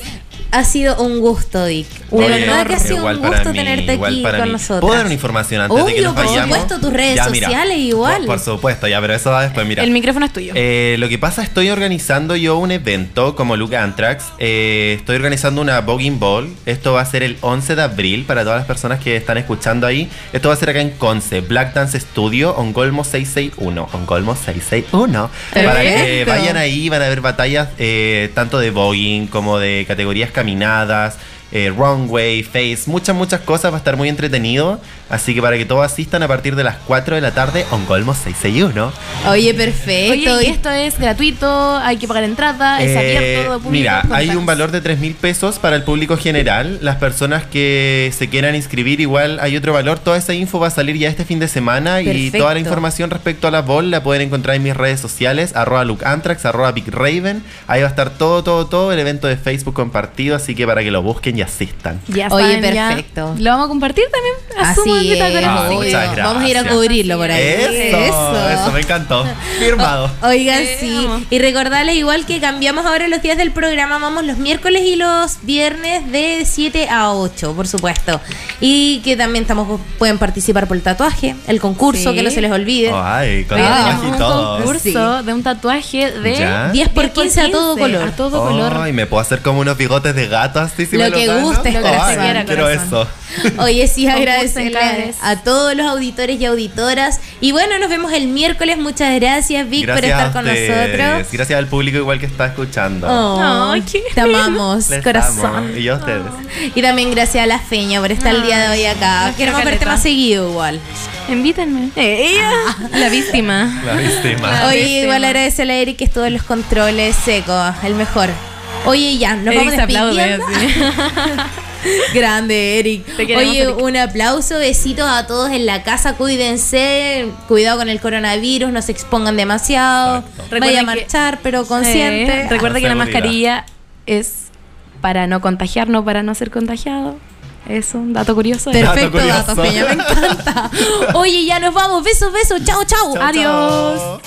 Ha 0.54 0.64
sido 0.64 1.02
un 1.02 1.20
gusto, 1.20 1.64
Dick. 1.66 1.88
De 2.10 2.16
Oye, 2.16 2.28
verdad 2.28 2.66
que 2.66 2.74
ha 2.74 2.78
sido 2.78 3.04
un 3.06 3.18
gusto 3.18 3.50
mí, 3.50 3.58
tenerte 3.58 3.92
aquí 3.92 4.22
con 4.22 4.42
mí. 4.44 4.52
nosotros. 4.52 4.80
¿Puedo 4.80 4.94
dar 4.94 5.04
una 5.06 5.14
información 5.14 5.62
antes 5.62 5.76
de 5.76 5.84
que 5.84 5.92
Obvio, 5.98 6.04
nos 6.04 6.14
por 6.14 6.26
vayamos? 6.26 6.56
supuesto, 6.56 6.80
tus 6.80 6.92
redes 6.92 7.16
Ya, 7.16 7.28
mira. 7.28 7.46
sociales 7.48 7.78
igual. 7.78 8.16
Por, 8.18 8.26
por 8.26 8.38
supuesto, 8.40 8.86
ya, 8.88 9.00
pero 9.00 9.14
eso 9.14 9.30
va 9.30 9.42
después, 9.42 9.66
mira. 9.66 9.82
El 9.82 9.90
micrófono 9.90 10.26
es 10.26 10.32
tuyo. 10.32 10.52
Eh, 10.56 10.96
lo 10.98 11.08
que 11.08 11.18
pasa, 11.18 11.42
estoy 11.42 11.70
organizando 11.70 12.36
yo 12.36 12.56
un 12.58 12.70
evento 12.70 13.34
como 13.34 13.56
Luke 13.56 13.76
Anthrax. 13.76 14.26
Eh, 14.38 14.94
estoy 14.98 15.16
organizando 15.16 15.60
una 15.60 15.80
Voguing 15.80 16.18
Ball. 16.20 16.48
Esto 16.66 16.92
va 16.92 17.00
a 17.00 17.06
ser 17.06 17.22
el 17.22 17.36
11 17.40 17.74
de 17.76 17.82
abril 17.82 18.24
para 18.24 18.42
todas 18.44 18.58
las 18.58 18.66
personas 18.66 19.00
que 19.00 19.16
están 19.16 19.38
escuchando 19.38 19.86
ahí. 19.86 20.08
Esto 20.32 20.48
va 20.48 20.54
a 20.54 20.56
ser 20.56 20.70
acá 20.70 20.80
en 20.80 20.90
Conce, 20.90 21.40
Black 21.40 21.74
Dance 21.74 21.98
Studio, 21.98 22.54
Ongolmo 22.56 23.02
661. 23.04 23.88
Ongolmo 23.92 24.34
661. 24.36 25.30
Para 25.52 25.82
que 25.82 26.24
vayan 26.26 26.56
ahí, 26.56 26.88
van 26.88 27.02
a 27.02 27.08
ver 27.08 27.20
batallas 27.20 27.68
eh, 27.78 28.30
tanto 28.34 28.58
de 28.58 28.70
Voguing 28.70 29.26
como 29.26 29.58
de 29.58 29.84
categorías 29.88 30.30
caminadas. 30.44 31.18
Eh, 31.56 31.70
runway, 31.70 32.42
face, 32.42 32.80
muchas, 32.86 33.14
muchas 33.14 33.40
cosas, 33.42 33.70
va 33.70 33.76
a 33.76 33.78
estar 33.78 33.96
muy 33.96 34.08
entretenido. 34.08 34.80
Así 35.08 35.34
que 35.36 35.40
para 35.40 35.56
que 35.56 35.64
todos 35.64 35.86
asistan 35.86 36.24
a 36.24 36.28
partir 36.28 36.56
de 36.56 36.64
las 36.64 36.78
4 36.86 37.14
de 37.14 37.20
la 37.20 37.30
tarde, 37.30 37.64
Ongolmo 37.70 38.12
661. 38.12 38.92
Oye, 39.28 39.54
perfecto. 39.54 40.34
Oye, 40.34 40.48
y 40.48 40.50
esto 40.50 40.70
es 40.70 40.98
gratuito, 40.98 41.76
hay 41.76 41.96
que 41.98 42.08
pagar 42.08 42.24
entrada, 42.24 42.82
es 42.82 42.90
Eh, 42.90 42.98
abierto, 42.98 43.48
todo 43.50 43.60
público. 43.60 43.70
Mira, 43.70 44.02
hay 44.10 44.30
un 44.30 44.46
valor 44.46 44.72
de 44.72 44.80
3 44.80 44.98
mil 44.98 45.14
pesos 45.14 45.60
para 45.60 45.76
el 45.76 45.84
público 45.84 46.16
general. 46.16 46.78
Las 46.82 46.96
personas 46.96 47.44
que 47.44 48.12
se 48.18 48.28
quieran 48.28 48.56
inscribir, 48.56 49.00
igual 49.00 49.38
hay 49.40 49.56
otro 49.56 49.72
valor. 49.72 50.00
Toda 50.00 50.16
esa 50.16 50.34
info 50.34 50.58
va 50.58 50.66
a 50.66 50.70
salir 50.70 50.96
ya 50.96 51.08
este 51.08 51.24
fin 51.24 51.38
de 51.38 51.46
semana 51.46 52.02
y 52.02 52.32
toda 52.32 52.52
la 52.54 52.58
información 52.58 53.10
respecto 53.10 53.46
a 53.46 53.52
la 53.52 53.62
ball 53.62 53.92
la 53.92 54.02
pueden 54.02 54.22
encontrar 54.22 54.56
en 54.56 54.64
mis 54.64 54.76
redes 54.76 54.98
sociales, 54.98 55.54
arroba 55.54 55.84
lukeantrax, 55.84 56.46
arroba 56.46 56.72
Big 56.72 56.90
Raven. 56.90 57.44
Ahí 57.68 57.82
va 57.82 57.86
a 57.86 57.90
estar 57.90 58.10
todo, 58.10 58.42
todo, 58.42 58.66
todo 58.66 58.92
el 58.92 58.98
evento 58.98 59.28
de 59.28 59.36
Facebook 59.36 59.74
compartido, 59.74 60.34
así 60.34 60.56
que 60.56 60.66
para 60.66 60.82
que 60.82 60.90
lo 60.90 61.00
busquen 61.02 61.38
y 61.38 61.43
asistan. 61.44 62.00
Ya 62.08 62.28
Oye, 62.30 62.54
saben, 62.54 62.74
ya. 62.74 62.88
perfecto. 62.88 63.34
Lo 63.38 63.50
vamos 63.50 63.66
a 63.66 63.68
compartir 63.68 64.04
también. 64.10 64.34
Asumo 64.70 64.94
Así 64.94 65.06
que 65.08 65.12
está 65.14 65.28
es, 65.28 65.34
con 65.34 65.42
el 65.42 65.48
Ah, 65.48 65.68
muchas 65.70 65.90
gracias. 65.92 66.26
Vamos 66.26 66.42
a 66.42 66.48
ir 66.48 66.58
a 66.58 66.64
cubrirlo 66.68 67.16
por 67.18 67.30
ahí. 67.30 67.42
Eso, 67.42 68.48
eso, 68.50 68.72
me 68.72 68.80
encantó. 68.80 69.24
Firmado. 69.58 70.10
Oigan, 70.22 70.62
Eh, 70.62 70.76
sí. 70.80 71.02
vamos. 71.06 71.22
Y 71.30 71.38
recordarles 71.38 71.96
igual 71.96 72.26
que 72.26 72.40
cambiamos 72.40 72.86
ahora 72.86 73.08
los 73.08 73.22
días 73.22 73.36
del 73.36 73.50
programa. 73.52 73.98
Vamos 73.98 74.24
los 74.24 74.38
miércoles 74.38 74.82
y 74.84 74.96
los 74.96 75.38
viernes 75.42 76.10
de 76.10 76.44
7 76.44 76.88
a 76.88 77.12
8, 77.12 77.54
por 77.54 77.66
supuesto. 77.68 78.20
Y 78.60 79.00
que 79.04 79.16
también 79.16 79.42
estamos 79.44 79.80
pueden 79.98 80.18
participar 80.18 80.66
por 80.66 80.76
el 80.76 80.82
tatuaje, 80.82 81.36
el 81.46 81.60
concurso, 81.60 82.10
Sí. 82.10 82.16
que 82.16 82.22
no 82.22 82.30
se 82.30 82.40
les 82.40 82.50
olvide. 82.52 82.90
Ay, 82.94 83.44
con 83.44 83.58
el 83.58 83.64
Ah, 83.66 84.00
y 84.02 84.06
un 84.06 84.18
concurso 84.18 85.22
de 85.22 85.32
un 85.32 85.42
tatuaje 85.42 86.10
de 86.10 86.36
Ya. 86.38 86.68
10 86.72 86.88
por 86.90 87.10
15 87.10 87.40
a 87.40 87.50
todo 87.50 87.76
color. 87.76 88.08
A 88.08 88.16
todo 88.16 88.42
color. 88.44 88.72
Ay, 88.76 88.92
me 88.92 89.06
puedo 89.06 89.20
hacer 89.20 89.40
como 89.42 89.60
unos 89.60 89.76
bigotes 89.76 90.14
de 90.14 90.26
gato 90.28 90.60
así 90.60 90.86
si 90.86 90.96
Lo 90.96 91.04
me 91.04 91.10
lo 91.10 91.16
le 91.26 91.32
¿verdad, 91.34 91.42
gusta 91.42 91.70
no? 91.70 91.78
Ay, 91.78 92.16
corazón. 92.16 92.44
quiero 92.46 92.68
eso. 92.68 93.08
Oye, 93.58 93.88
sí, 93.88 94.06
agradecerle 94.08 95.12
a 95.20 95.36
todos 95.42 95.74
los 95.74 95.86
auditores 95.86 96.40
y 96.40 96.44
auditoras. 96.44 97.20
Y 97.40 97.52
bueno, 97.52 97.78
nos 97.78 97.88
vemos 97.88 98.12
el 98.12 98.28
miércoles. 98.28 98.78
Muchas 98.78 99.14
gracias, 99.20 99.68
Vic, 99.68 99.86
por 99.86 100.04
estar 100.04 100.32
con 100.32 100.44
nosotros. 100.44 101.26
Gracias 101.32 101.58
al 101.58 101.66
público 101.66 101.98
igual 101.98 102.20
que 102.20 102.26
está 102.26 102.46
escuchando. 102.46 103.06
Oh, 103.10 103.70
Ay, 103.72 103.82
qué 103.82 104.02
te 104.14 104.20
amamos, 104.20 104.88
Les 104.90 105.02
corazón. 105.02 105.46
amo. 105.56 105.68
Y 105.76 105.82
yo 105.82 105.94
a 105.94 105.98
ustedes. 105.98 106.22
Y 106.74 106.82
también 106.82 107.10
gracias 107.10 107.42
a 107.44 107.46
la 107.46 107.58
Feña 107.58 108.00
por 108.00 108.12
estar 108.12 108.34
el 108.34 108.42
día 108.42 108.58
de 108.58 108.68
hoy 108.68 108.84
acá. 108.86 109.26
Nos 109.28 109.36
Queremos 109.36 109.64
verte 109.64 109.86
más 109.86 110.02
seguido 110.02 110.48
igual. 110.50 110.80
Invítenme. 111.28 111.90
ella. 111.96 112.50
La 112.92 113.08
víctima. 113.08 113.82
La 113.84 113.94
víctima. 113.94 114.52
La 114.52 114.68
Oye, 114.68 114.76
víctima. 114.78 115.02
igual 115.02 115.24
agradecerle 115.24 115.72
a 115.72 115.76
Eric 115.78 115.96
que 115.96 116.04
estuvo 116.04 116.24
en 116.24 116.34
los 116.34 116.42
controles 116.42 117.16
secos, 117.16 117.74
el 117.82 117.94
mejor. 117.94 118.28
Oye, 118.86 119.18
ya, 119.18 119.34
nos 119.36 119.54
Eric 119.54 119.58
vamos 119.58 119.76
despidiendo. 119.76 120.46
Grande, 122.14 122.78
Eric. 122.78 123.04
Oye, 123.18 123.62
Eric. 123.62 123.78
un 123.82 123.96
aplauso, 123.96 124.58
besitos 124.58 125.06
a 125.08 125.26
todos 125.26 125.50
en 125.50 125.66
la 125.66 125.82
casa, 125.82 126.14
cuídense, 126.16 127.26
cuidado 127.46 127.78
con 127.78 127.88
el 127.88 128.00
coronavirus, 128.00 128.70
no 128.72 128.80
se 128.82 128.92
expongan 128.92 129.36
demasiado. 129.36 130.24
Vaya 130.50 130.78
a 130.78 130.80
que- 130.80 130.86
marchar, 130.86 131.40
pero 131.42 131.66
consciente. 131.66 132.42
Eh, 132.42 132.46
recuerda 132.48 132.80
que 132.80 132.88
la 132.88 132.94
mascarilla 132.94 133.66
es 134.06 134.44
para 135.00 135.26
no 135.26 135.40
contagiar, 135.40 135.88
no 135.88 136.04
para 136.04 136.22
no 136.22 136.34
ser 136.34 136.50
contagiado. 136.50 137.16
Es 137.68 137.94
un 137.94 138.12
dato 138.12 138.34
curioso. 138.34 138.70
Perfecto, 138.72 139.18
Dato 139.18 139.54
dato, 139.54 139.54
curioso. 139.62 139.86
Me 139.86 139.92
encanta. 139.94 140.70
Oye, 141.14 141.46
ya 141.46 141.58
nos 141.60 141.72
vamos. 141.72 142.04
Besos, 142.04 142.30
besos. 142.32 142.62
Chao, 142.64 142.84
chao. 142.84 143.14
Adiós. 143.20 144.20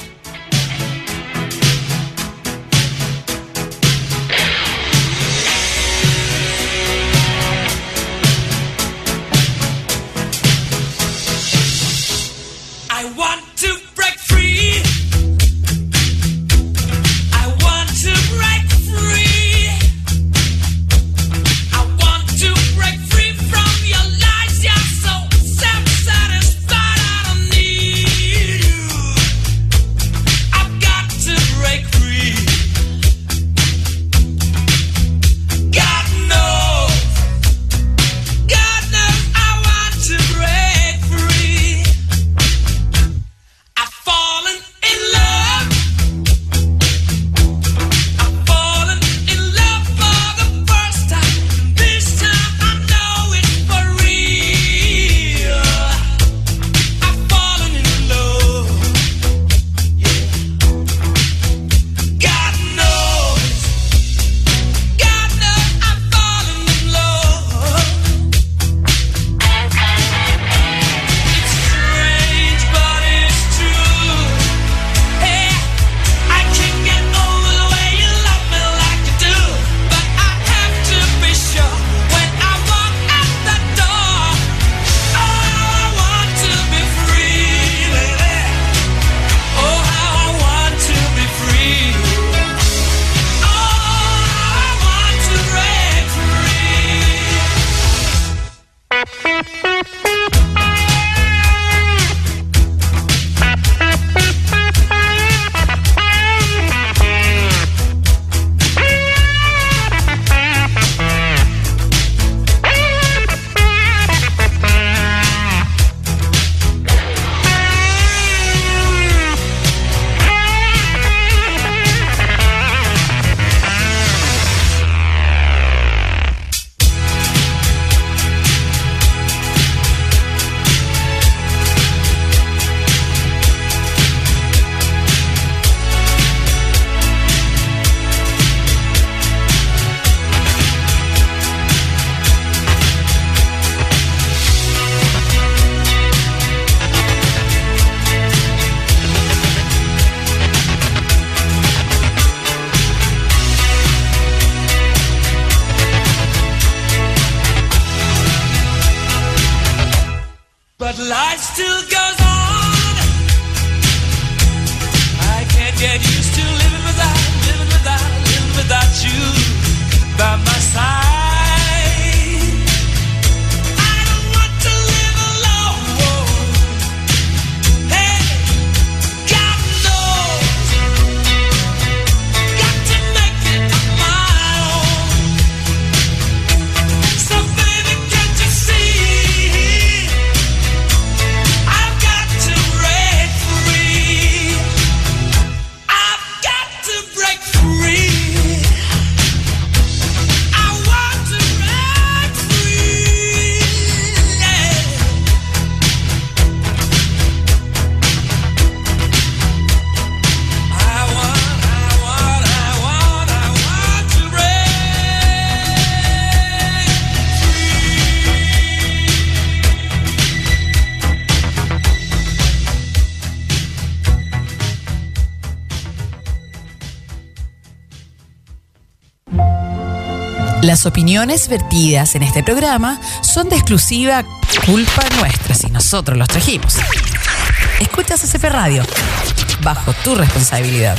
Las 230.78 230.86
opiniones 230.86 231.47
vertidas 231.47 232.13
en 232.13 232.21
este 232.21 232.43
programa 232.43 233.01
son 233.23 233.49
de 233.49 233.55
exclusiva 233.55 234.23
culpa 234.63 235.01
nuestra 235.19 235.55
si 235.55 235.71
nosotros 235.71 236.15
los 236.15 236.28
trajimos. 236.28 236.75
Escuchas 237.80 238.21
CP 238.21 238.47
Radio, 238.47 238.84
bajo 239.63 239.91
tu 240.03 240.13
responsabilidad. 240.13 240.95